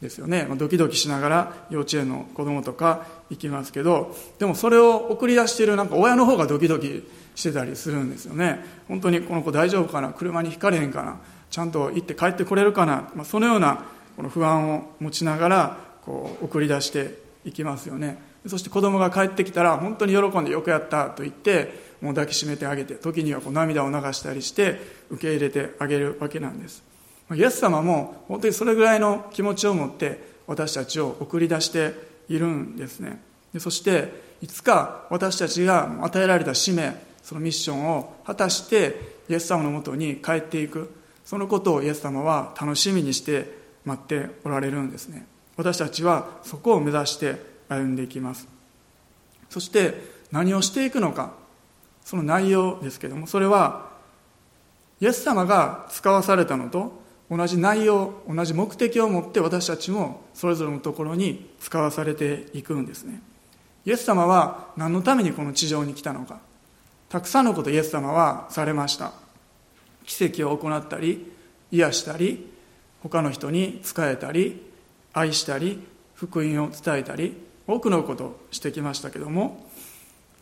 [0.00, 8.62] ですよね、まあ、ドキドキしながら幼稚園の子供とか行きますけどでもそれを送り出しているなんか親の方がドキドキしてたりするんですよね。
[8.88, 10.10] 本当にこの子大丈夫かな？
[10.10, 11.20] 車にひかれへんかな？
[11.50, 13.84] ちゃんと行って帰ってこれるかな、まあ、そのような
[14.16, 18.20] この不安を持ちながらこう送り出していきますよね。
[18.46, 26.82] そして子供が帰ってきたら本当に喜んでよくやったと言ってもう抱きしめてあげて時にはこう涙を流したりして受け入れてあげるわけなんです。
[27.32, 31.94] イエス様も本当にそれぐらいの気持ちを持って私たちを送り出して
[32.28, 33.22] いるんですね。
[33.54, 34.12] でそして
[34.42, 38.96] いつか私たちが与えられた使命そのミッションを果たして
[39.28, 40.92] イエス様のもとに帰っていく。
[41.24, 45.24] そのことをイエス様は楽しみにして待っておられるんですね。
[45.56, 47.36] 私たちはそこを目指して
[47.68, 48.48] 歩んでいきます。
[49.48, 49.94] そして
[50.32, 51.41] 何をしていくのか。
[52.04, 53.90] その内容ですけどもそれは
[55.00, 63.22] イエス様が使わされたのと同じ内容同じ目的を持って私たちもそれぞれのところに使わされていくんですね。
[63.84, 66.40] イエス様は何のためにこの地上に来たのか。
[67.08, 69.12] たくさんのことイエス様はされました。
[70.04, 71.32] 奇跡を行ったり
[71.70, 72.50] 癒したり
[73.02, 74.62] 他の人に仕えたり
[75.12, 75.82] 愛したり
[76.14, 77.34] 福音を伝えたり
[77.66, 79.66] 多くのことをしてきましたけども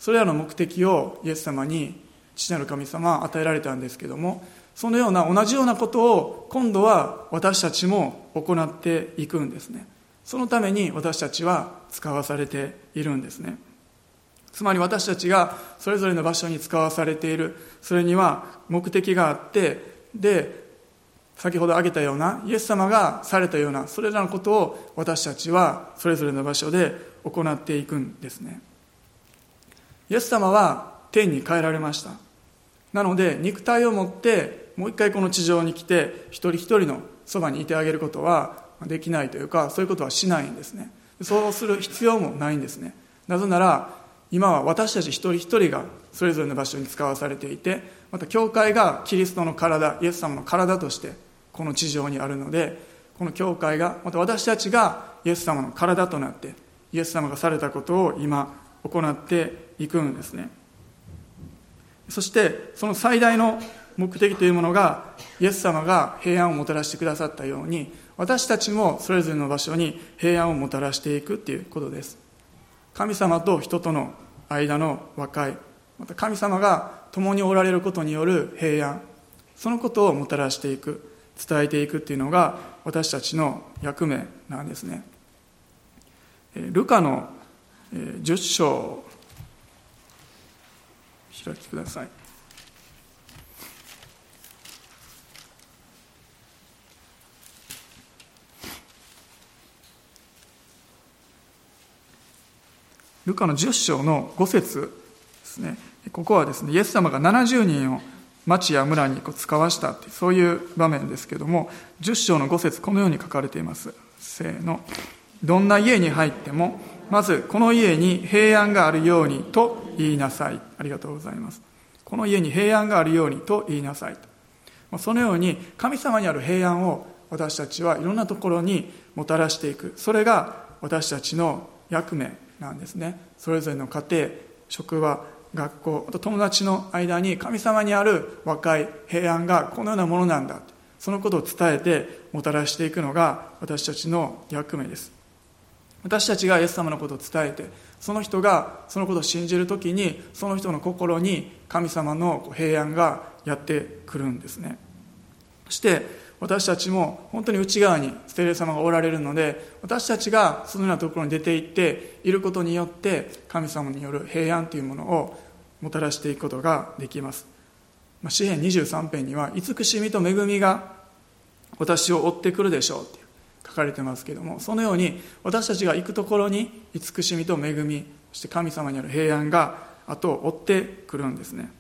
[0.01, 2.03] それらの目的をイエス様に
[2.35, 4.43] 父なる神様は与えられたんですけども
[4.75, 9.87] そのような同じようなことを今度は私たちも行っていくんですね。
[10.25, 13.59] そのために私たちは使わされているんですね。
[14.53, 17.57] つまり私たちがそれぞれの場所に使わされている。
[17.83, 20.65] それには目的があってで
[21.37, 28.63] 先ほど挙げたようなイエス様がされたようなそれらのことを私たちはそれぞれの場所で行っていくんですね。
[30.11, 32.11] イエス様は天に帰られました。
[32.93, 40.91] なので肉体を持ってもう一回この地上に来て一人一人のそばにいてあげることはできないというかそういうことはしないんですね。
[41.23, 42.95] そうする必要もないんですね。
[43.29, 43.91] なぜなら
[44.33, 51.13] 今は私たち一人一人がそれぞれの場所に使わされていてまた教会がキリストの体イエス様の体として
[51.53, 52.79] この地上にあるので
[53.19, 56.55] この教会がまた私たちがイエス様の体となって
[56.93, 60.51] イエス様がされたことを今行っていくんですね。
[62.09, 63.61] そしてその最大の
[63.97, 72.19] 目的というものがイエス様が平安をもたらしてくださったように私たちもそれぞれの場所に平安をもたらしていくということです。
[72.95, 74.13] 神様と人との
[74.49, 75.57] 間の和解
[75.99, 79.01] また神様が共におられることによる平安
[79.57, 81.15] そのことをもたらしていく
[81.49, 85.05] 伝えていくっていうのが私たちの役目なんですね。
[86.55, 87.29] ルカの
[87.93, 89.05] 10章
[91.45, 92.09] 開きください。
[103.27, 104.93] ルカの10章の5節
[105.41, 105.77] ですね。
[106.13, 108.01] ここはですねイエス様が70人を
[108.47, 113.95] 町や村にこう使わしたってそういう場面ですけども10章の5節このように書かれています。
[114.19, 114.81] せーの。
[115.45, 120.61] どんな家に入ってもまずこの家に平安があるようにと言いなさい。
[120.79, 121.61] ありがとうございます。
[122.05, 124.17] この家に平安があるようにと言いなさい。
[124.99, 129.93] そのように神様にある平安を私たちはいろんなところにもたらしていく。
[129.97, 133.21] それが私たちの役目なんですね。
[133.39, 134.29] それぞれの家庭
[134.69, 140.61] 職場学校あと友達の間に神様にある和解平安がこのようなものなんだ。
[140.99, 145.20] そのことを伝えてもたらしていくのが私たちの役目です。
[146.03, 147.67] 私たちがイエス様のことを伝えて
[148.01, 154.79] その人がそのことを信じる時にその人の心に神様の平安がやってくるんですね。
[155.67, 165.39] そして私たちも本当に内側にステレ様がおられるので私たちがそのようなところに出て行っていることによって神様による平安というものを
[165.83, 167.47] もたらしていくことができます。
[168.29, 170.93] 詩篇23編には慈しみと恵みが
[171.79, 173.20] 私を追ってくるでしょう。
[173.71, 181.71] 書かれてますけどもそのように私たちが行くところに慈しみと恵みそして神様による平安が後を追ってくるんですね。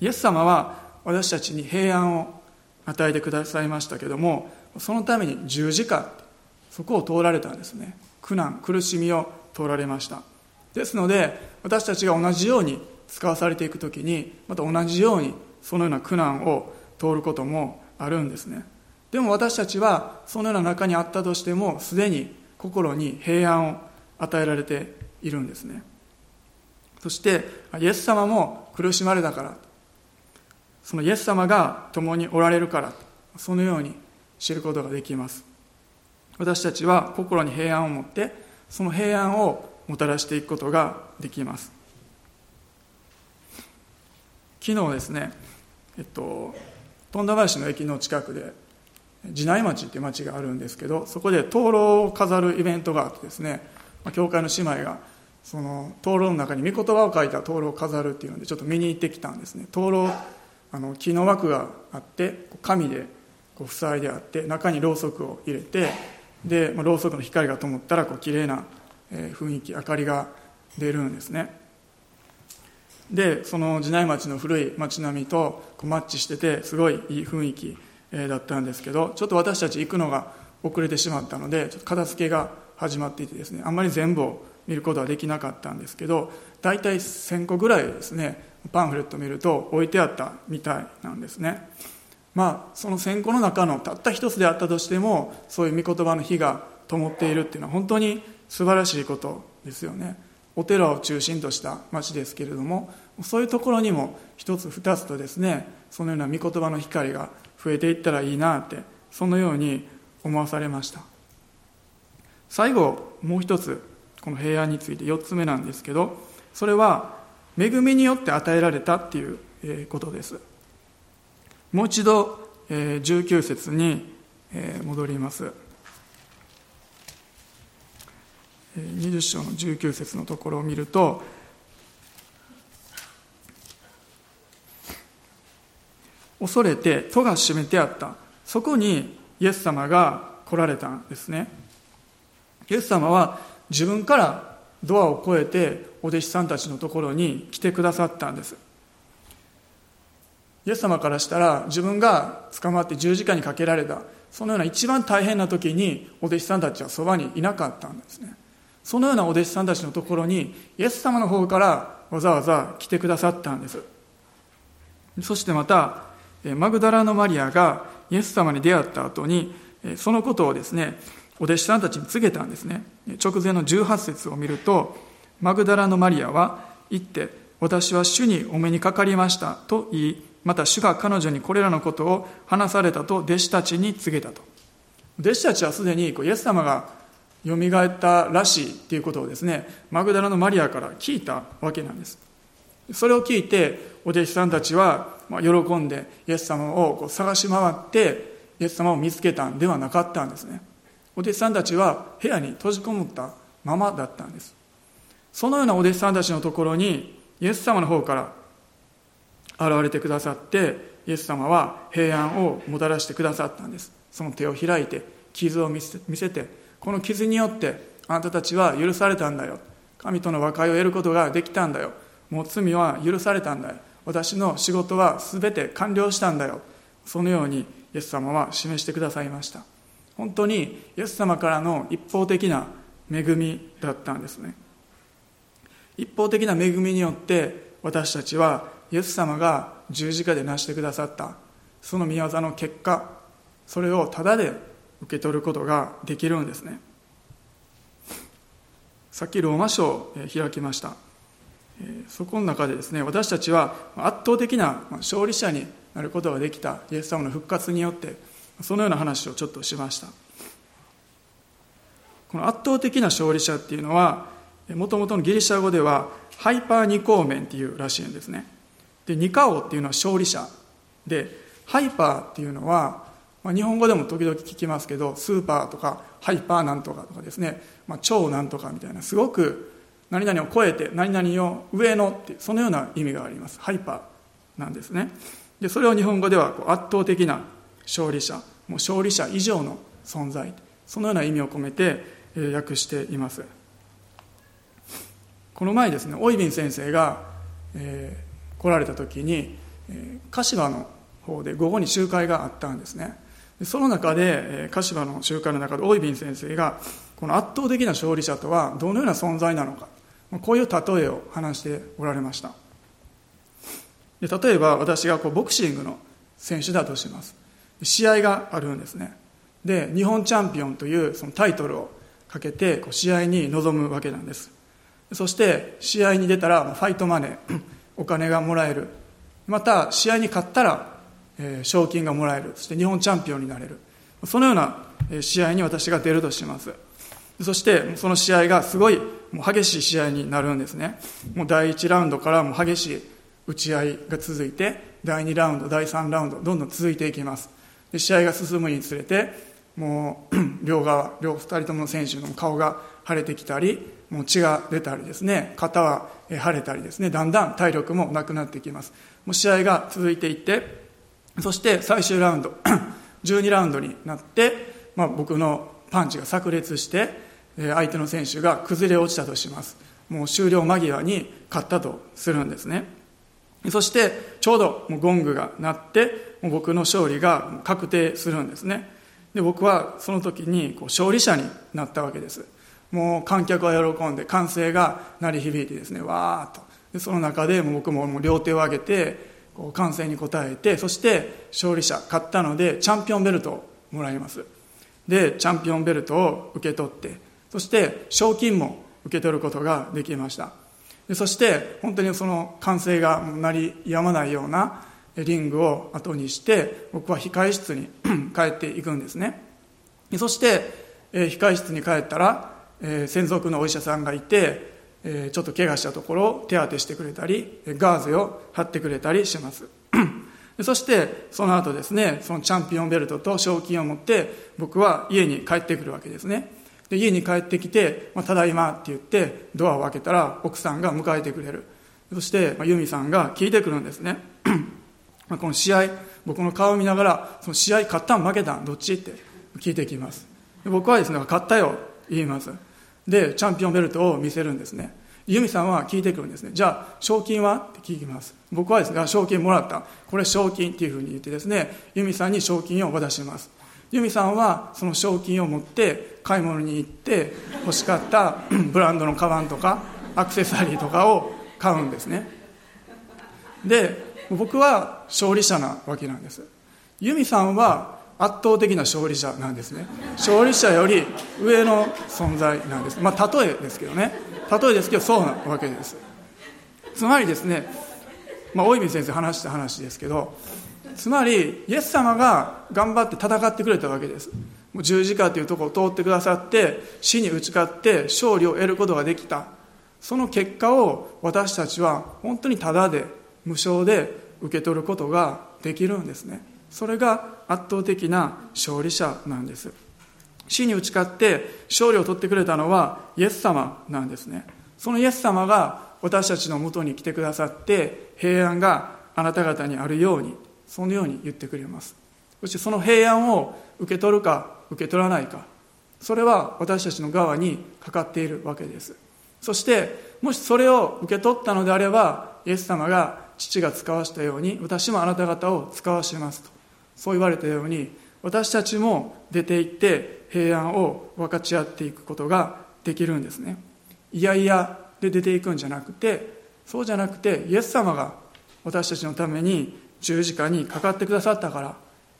[0.00, 2.40] イエス様は私たちに平安を
[2.84, 6.10] 与えてくださいましたけどもそのために十字架
[6.70, 7.96] そこを通られたんですね。
[8.22, 10.22] 苦難苦しみを通られました。
[10.74, 18.64] ですので私たちが同じように使わされていく時にまた同じようにそのような苦難を通ることもあるんですね。
[19.10, 23.76] でも私たちはそのような中にあったとしてもすでに心に平安を
[24.18, 25.82] 与えられているんですね。
[27.00, 27.44] そして
[27.78, 29.56] イエス様も苦しまれたから
[30.82, 32.92] そのイエス様が共におられるから
[33.36, 33.94] そのように
[34.38, 35.44] 知ることができます。
[36.38, 38.34] 私たちは心に平安を持って
[38.68, 41.72] その平安をもたらしていくことができます。
[44.60, 45.32] 昨日ですね
[45.96, 46.54] えっと
[47.12, 48.52] 富田林の駅の近くで
[49.32, 53.60] 地内町っていう町があるんですけどそこで灯籠を飾るイベントがあってですね
[54.12, 54.98] 教会の姉妹が
[55.42, 59.66] その灯籠の中に御言葉を書いた灯籠を飾るっていうのでちょっと見に行ってきたんですね。
[59.70, 60.10] 灯籠
[60.72, 63.06] あの木の枠があって紙で
[63.54, 65.88] こう塞いであって中にろうそくを入れて
[66.44, 68.64] で、まあ、ろうそくの光が灯ったらこう綺麗な
[69.10, 70.28] 雰囲気明かりが
[70.78, 71.66] 出るんですね。
[73.10, 77.78] でその地内町の古い町並みとこうマッチしててすごいいい雰囲気
[78.28, 88.42] だったんですけどちょっと私たち行くのが遅れてしまったのでちょっと片付けが始まっていてですねあんまり全部を見ることはできなかったんですけど大体1000個ぐらいですね
[88.72, 91.68] パンフレット見ると置いてあったみたいなんですね。
[92.34, 100.16] まあその1000個の中のたった一つであったとしてもそういう御言葉の火が灯っているっていうのは本当に素晴らしいことですよね。
[100.56, 102.92] お寺を中心とした町ですけれども
[103.22, 107.30] そういうところにも一つ二つとですねそのような御言葉の光が
[107.66, 109.88] 増えていったらいいなってそのように
[110.22, 111.00] 思わされました。
[112.48, 113.82] 最後もう一つ
[114.20, 116.16] この平安について4つ目なんですけど
[116.54, 117.16] それは
[117.58, 120.38] 恵みによって与えられたっていうことです。
[121.72, 122.38] もう一度
[122.68, 124.14] 19節に
[124.84, 125.50] 戻ります。
[128.78, 131.20] 20章の19節のところを見ると
[136.46, 138.14] 恐れて戸が閉めてあった。
[138.44, 141.50] そこにイエス様が来られたんですね。
[142.70, 143.38] イエス様は
[143.68, 148.56] 自分からドアを越えてお弟子さんたちのところに来てくださったんです。
[150.64, 154.02] イエス様からしたら自分が捕まって十字架にかけられた。
[154.30, 158.34] そのような一番大変な時にお弟子さんたちはそばにいなかったんですね。
[158.84, 163.80] そのようなお弟子さんたちのところにイエス様の方からわざわざ来てくださったんです。
[165.22, 166.04] そしてまた
[166.54, 169.54] マグダラのマリアがイエス様に出会った後に
[169.96, 170.98] そのことをですね
[171.38, 172.82] お弟子さんたちに告げたんですね。
[173.22, 174.96] 直前の18節を見ると
[175.40, 177.28] マグダラのマリアは言って
[177.60, 184.42] 私は主にお目にかかりましたと言いまた主が彼女にこれらのことを話されたと弟子たちに告げたと。
[185.18, 186.88] 弟子たちはすでにイエス様が
[187.44, 192.25] よみがえったらしいっていうことをですねマグダラのマリアから聞いたわけなんです。
[192.92, 200.60] それを聞いてお弟子さんたちは喜んでイエス様を探し回ってイエス様を見つけたんではなかったんですね。
[201.16, 203.34] お弟子さんたちは部屋に閉じこもった
[203.64, 204.54] ままだったんです。
[205.32, 213.92] そのようなお弟子さんたちのところにイエス様の方から現れてくださってイエス様は平安をもたらしてくださったんです。
[214.10, 216.46] その手を開いて傷を見せて
[216.80, 219.58] この傷によってあなたたちは許されたんだよ。
[219.98, 221.92] 神との和解を得ることができたんだよ。
[222.30, 223.76] もう罪は許されたんだよ。
[224.04, 226.60] 私の仕事は全て完了したんだよ。
[227.04, 227.66] そのようにイ
[227.98, 229.64] エス様は示してくださいました。
[230.16, 232.66] 本当にイエス様からの一方的な
[233.10, 234.54] 恵みだったんですね。
[235.96, 241.36] 一方的な恵みによって私たちはイエス様が十字架で成してくださった。
[241.82, 243.10] その御業の結果
[243.66, 244.52] それをただで
[245.02, 246.80] 受け取ることができるんですね。
[249.10, 251.05] さっきローマ書を開きました。
[252.08, 258.16] そこの中でですね私たちは圧倒的な勝利者になることができたイエス様の復活によって
[258.62, 260.08] そのような話をちょっとしました。
[262.28, 264.26] この圧倒的な勝利者っていうのは
[264.74, 266.08] もともとのギリシャ語では
[266.38, 268.46] ハイパーニコーメンっていうらしいんですね。
[269.06, 270.48] でニカオっていうのは勝利者
[271.06, 271.30] で
[271.66, 273.04] ハイパーっていうのは、
[273.44, 279.75] まあ、日本語でも時々聞きますけどスーパーとかハイパーなんとかとかですね、まあ、超なんとかみたいなすごく
[280.10, 283.60] 何々を超えて何々を上のってそのような意味があります。
[283.60, 285.10] ハイパーなんですね。
[285.60, 287.40] でそれを日本語ではこう圧倒的な
[287.82, 290.52] 勝利者もう勝利者以上の存在
[290.86, 292.04] そのような意味を込めて
[292.54, 293.44] 訳しています。
[295.54, 297.22] この前ですねオイビン先生が、
[297.74, 299.56] えー、来られた時に、
[299.88, 300.86] えー、柏の
[301.22, 303.18] 方で午後に集会があったんですね。
[303.62, 306.78] その中で、えー、柏の集会の中でオイビン先生が
[307.16, 309.88] この圧倒的な勝利者とはどのような存在なのか
[310.42, 312.52] こういう例えを話しておられました。
[314.20, 315.98] で例えば私がこうボクシングの
[316.36, 317.34] 選手だとします。
[317.82, 319.16] 試合があるんですね。
[319.64, 321.90] で日本チャンピオンというそのタイトルを
[322.28, 324.50] かけてこう試合に臨むわけなんです。
[325.12, 327.60] そして試合に出たらファイトマネー
[327.96, 328.88] お金がもらえる。
[329.46, 330.96] また試合に勝ったら、
[331.62, 332.52] 賞金がもらえる。
[332.56, 333.78] そして日本チャンピオンになれる。
[334.24, 334.86] そのような
[335.20, 336.74] 試合に私が出るとします。
[337.40, 338.98] そしてその試合がすごい
[339.32, 340.98] もう激しい試合になるんですね。
[341.34, 343.02] もう第1ラウンドからもう激しい
[343.46, 347.50] 打ち合いが続いて第2ラウンド第3ラウンドどんどん続いていきます。
[347.92, 349.32] で試合が進むにつれて
[349.76, 355.52] もう 両側両2人ともの選手の顔が腫れてきたりもう血が出たりですね。
[355.56, 357.10] 肩は腫れたりですね。
[357.10, 358.92] だんだん体力もなくなってきます。
[359.26, 360.86] もう試合が続いていって
[361.40, 362.54] そして最終ラウンド
[363.24, 367.25] 12ラウンドになって、まあ、僕のパンチが炸裂して
[367.56, 369.76] 相手の選手が崩れ落ちたとします。
[370.08, 372.84] もう終了間際に勝ったとするんですね。
[373.70, 378.88] そしてちょうどもうゴングが鳴ってもう僕の勝利が確定するんですね。
[379.34, 381.44] で僕はその時にこう勝利者に
[381.74, 382.46] なったわけです。
[382.92, 386.66] もう観客は喜んで歓声が鳴り響いてですねわーっと。
[386.92, 394.44] でその中でも僕ももう両手を上げてこう歓声に応えてそして勝利者勝ったのでチャンピオンベルトをもらいます。
[395.08, 400.52] でチャンピオンベルトを受け取ってそして賞金も受け取ることができました。
[401.08, 404.84] でそして本当にその歓声が鳴りやまないような
[405.16, 407.88] リングを後にして僕は控室に
[408.34, 409.42] 帰っていくんですね。
[410.18, 410.62] そして、
[411.12, 414.74] えー、控室に帰ったら、えー、専属のお医者さんがいて、
[415.04, 419.66] えー、ちょっと怪我したところを手当てしてくれたりガーゼを貼ってくれたりします。
[420.62, 426.55] そしてその後ですねそのチャンピオンベルトと賞金を持って僕は家に帰ってくるわけですね。
[426.88, 431.64] で家に帰ってきて、まあ、ただいまって言ってドアを開けたら奥さんが迎えてくれる。
[432.12, 434.18] そして、まあ、ユミさんが聞いてくるんですね。
[435.28, 435.88] まあこの試合
[436.24, 439.14] 僕の顔を見ながらその試合勝ったん負けたんどっちって
[439.58, 440.26] 聞いてきます。
[440.62, 441.74] で僕はですね勝ったよ
[442.08, 442.52] 言います。
[443.08, 444.94] でチャンピオンベルトを見せるんですね。
[445.26, 446.50] ユミさんは聞いてくるんですね。
[446.52, 448.34] じゃあ賞金はって聞きます。
[448.52, 449.82] 僕はですね賞金もらった。
[450.06, 453.50] これ賞金っていうふうに言ってですねユミさんに賞金を渡します。
[453.90, 458.38] ユミさんはその賞金を持って買い物に行って欲しかった
[458.72, 459.82] ブランドのカバンとか
[460.16, 462.28] アクセサリーとかを買うんですね。
[463.64, 466.42] で僕は勝利者なわけなんです。
[467.00, 469.86] ユミさんは圧倒的な勝利者なんですね。
[470.12, 471.04] 勝利者より
[471.40, 472.98] 上の存在なんです。
[473.00, 474.12] まあ例えですけどね。
[474.50, 475.96] 例えですけどそうなわけです。
[476.96, 477.68] つまりですね
[478.54, 480.34] まあ大泉先生話した話ですけど
[480.96, 484.30] つまりイエス様が頑張って戦ってくれたわけです。
[484.72, 489.46] もう十字架というところを通ってくださって死に打ち勝って勝利を得ることができた。
[490.00, 493.04] その結果を私たちは本当にただで
[493.44, 496.40] 無償で受け取ることができるんですね。
[496.70, 499.72] それが圧倒的な勝利者なんです。
[500.48, 504.46] 死に打ち勝って勝利を取ってくれたのはイエス様なんですね。
[504.78, 510.34] そのイエス様が私たちのもとに来てくださって平安があなた方にあるように
[510.66, 511.96] そのように言ってくれます。
[512.40, 515.46] そしてその平安を受け取るか受け取らないか。
[516.00, 518.96] それは私たちの側にかかっているわけです。
[519.40, 526.50] そしてもしそれを受け取ったのであればイエス様が父が使わしたように私もあなた方を使わしますと。
[526.96, 527.90] そう言われたように
[528.22, 533.56] 私たちも出て行って平安を分かち合っていくことができるんですね。
[534.12, 538.14] いやいやで出ていくんじゃなくてそうじゃなくてイエス様が
[538.64, 541.76] 私たちのために十字架にかかってくださったから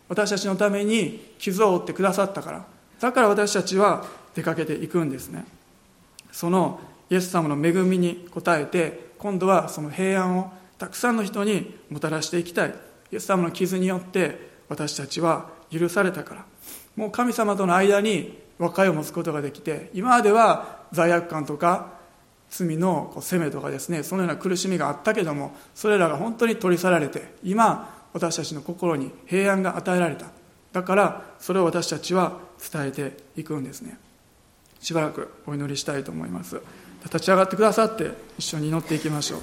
[0.08, 2.66] 私たちのために傷を負ってくださったから
[3.00, 4.04] だから私たちは
[4.34, 5.46] 出かけていくんですね。
[6.32, 12.74] そのイエス様の恵みに応えて今度はその平安をたくさんの人にもたらしていきたい。
[13.12, 16.44] イエス様の傷によって私たちは許されたから。
[16.96, 21.95] もう神様との間に和解を持つことができて今までは罪悪感とか
[22.50, 30.26] 罪のこう責めとかですねそのような苦しみがあったけどもそれらが本当に取り去られて今私たちの心に平安が与えられた。
[30.72, 32.38] だからそれを私たちは
[32.72, 33.98] 伝えていくんですね。
[34.80, 36.60] しばらくお祈りしたいと思います。
[37.04, 39.38] 立ち上がってくださって一緒に祈っていきましょ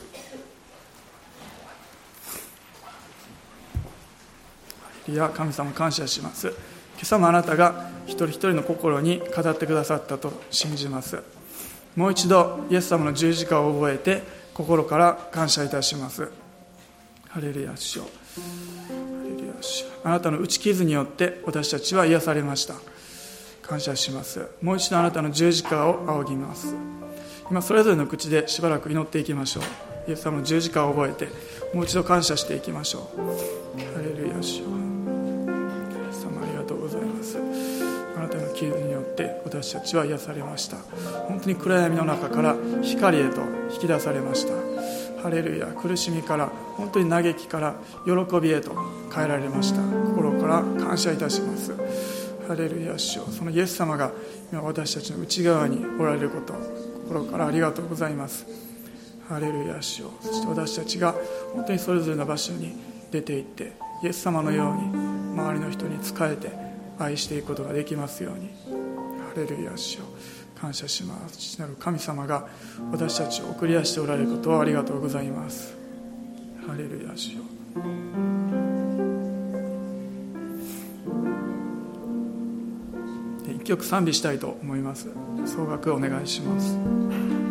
[5.07, 5.11] う。
[5.11, 6.47] いや神様感謝します。
[6.47, 6.55] 今
[7.01, 11.21] 朝もあなたが一人一人の心に語ってくださったと信じます。
[11.95, 14.23] もう一度イエス様の十字架を覚えて
[14.53, 16.31] 心から感謝いたします。
[17.29, 22.75] ハレルヤ主よハレルヤ主あなたの打ち傷によって私たちは癒されました。
[23.61, 24.47] 感謝します。
[24.61, 26.75] もう一度あなたの十字架を仰ぎます。
[27.49, 29.63] 今それぞれの口でしばらく祈っていきましょう。
[30.09, 31.27] イエス様の十字架を覚えて
[31.73, 33.21] もう一度感謝していきましょう。
[33.95, 34.92] ハレルヤ主よ
[38.71, 40.77] 傷によって私たちは癒されました。
[41.27, 43.41] 本当に暗闇の中から光へと
[43.73, 44.53] 引き出されました。
[45.21, 48.75] ハレルヤ苦しみから本当に嘆きから喜びへと
[49.13, 49.81] 変えられました。
[50.09, 51.73] 心から感謝いたします。
[52.47, 53.25] ハレルヤ主よ。
[53.27, 54.11] そのイエス様が
[54.51, 56.53] 今私たちの内側におられること
[57.05, 58.45] 心からありがとうございます。
[59.29, 60.11] ハレルヤ主よ。
[60.21, 61.15] そして私たちが
[61.53, 62.75] 本当にそれぞれの場所に
[63.11, 64.81] 出て行ってイエス様のように
[65.33, 66.62] 周りの人に仕えて
[67.03, 68.49] 愛していくことができますように。
[69.29, 70.05] ハレルヤ主よ。
[70.59, 71.37] 感謝します。
[71.37, 72.47] 父なる神様が
[72.91, 75.75] 私たちを送り出しておられることをありがとうございます。
[76.65, 77.43] ハレルヤ主よ。
[83.53, 85.09] 一曲賛美したいと思います。
[85.45, 87.42] 総額お願いします。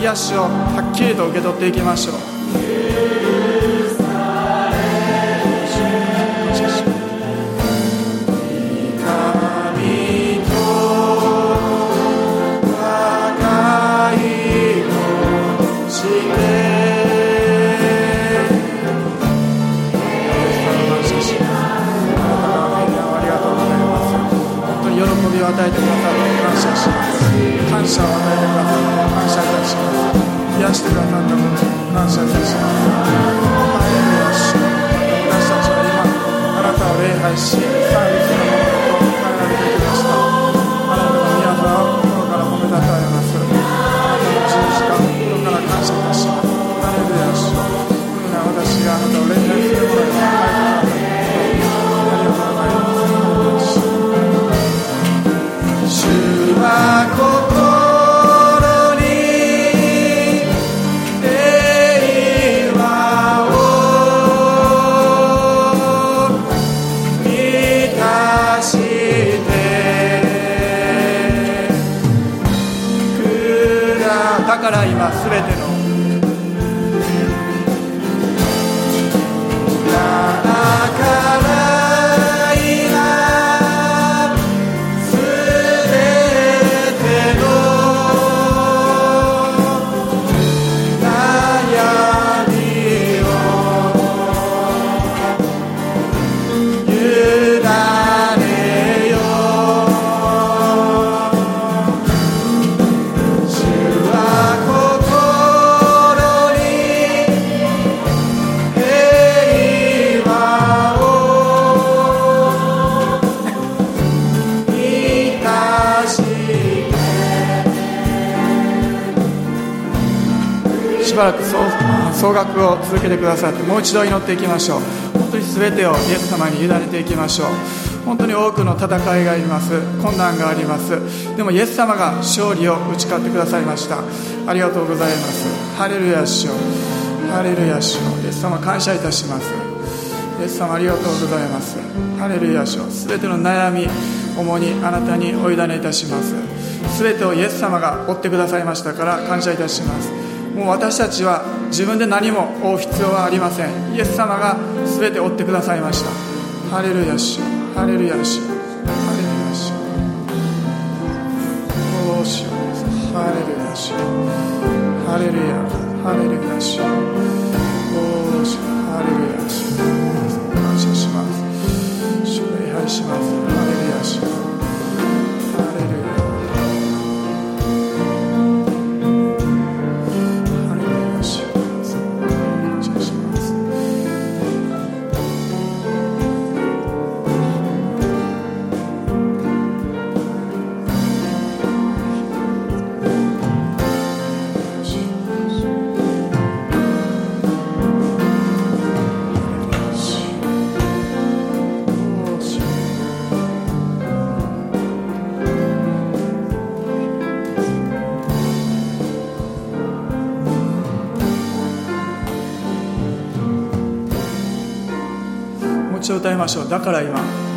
[0.00, 2.14] 癒しをはっきりと受け取っていきましょう。
[24.88, 27.18] 喜びを与えてくださって感謝します。
[27.70, 28.70] 感謝を与えてくださ
[29.04, 29.07] って。
[29.28, 30.58] 感謝いたします。
[30.58, 32.88] 癒してくださったことを感謝いたします。
[32.88, 34.56] ハレルヤ主
[35.28, 36.00] 私たちは今
[36.58, 38.32] あなたを礼拝し賛美す。
[38.32, 38.67] るもの
[121.18, 121.58] ばらく総
[122.14, 124.80] 総額を続けてくださってもう一度祈っていきましょう。
[125.18, 127.48] 本当に全てをイエス様に委ねていきましょう。
[128.06, 128.86] 本当に多くの戦
[129.18, 129.80] いがあります。
[130.00, 131.36] 困難があります。
[131.36, 133.98] でもイエス様が勝利を打ち勝ってくださいました。
[134.46, 135.76] ありがとうございます。
[135.76, 136.52] ハレルヤ主よ
[137.32, 139.50] ハレルヤ主よイエス様感謝いたします。
[140.40, 141.76] イエス様ありがとうございます。
[142.18, 143.88] ハレルヤ主よ全ての悩み
[144.38, 146.34] 重にあなたにお委ねいたします。
[147.02, 150.17] 全てをイエス様が追ってくださいましたから感謝いたします。
[150.58, 153.94] もう私たちは自分で何も追う必要はありません。
[153.94, 154.56] イエス様が
[154.98, 156.10] 全て追ってくださいました。
[156.74, 157.40] ハレルヤ主
[157.74, 159.70] ハレルヤ主ハレルヤ主
[162.10, 162.44] おー主
[163.14, 163.94] ハレルヤ主
[165.06, 165.62] ハレルヤ。
[166.02, 168.58] ハレルヤ主おー主
[168.90, 169.78] ハレルヤ主
[170.54, 171.46] 感謝します。
[172.24, 173.67] 主礼拝します。
[216.18, 216.68] 歌いましょう。
[216.68, 217.47] だから今。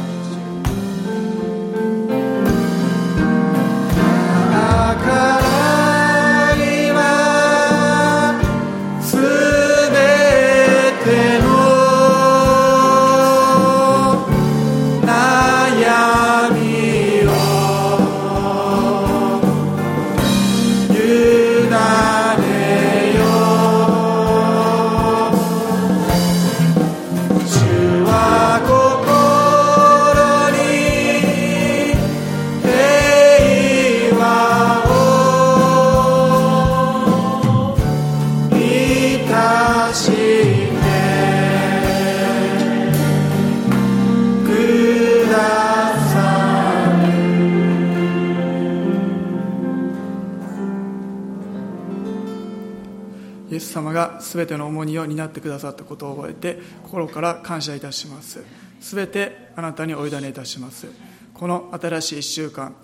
[55.32, 58.44] ってくださったことを覚えて心から感謝いたします。
[58.96, 60.88] べてあなたにお委ねいたします。
[61.34, 62.76] この新しい1週間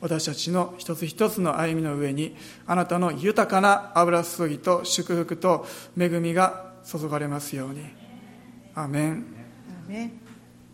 [0.00, 2.36] 私たちの一つ一つの歩みの上に
[2.66, 5.66] あなたの豊かな油注ぎと祝福と
[5.98, 7.82] 恵みが注がれますように。
[8.74, 9.24] アメン。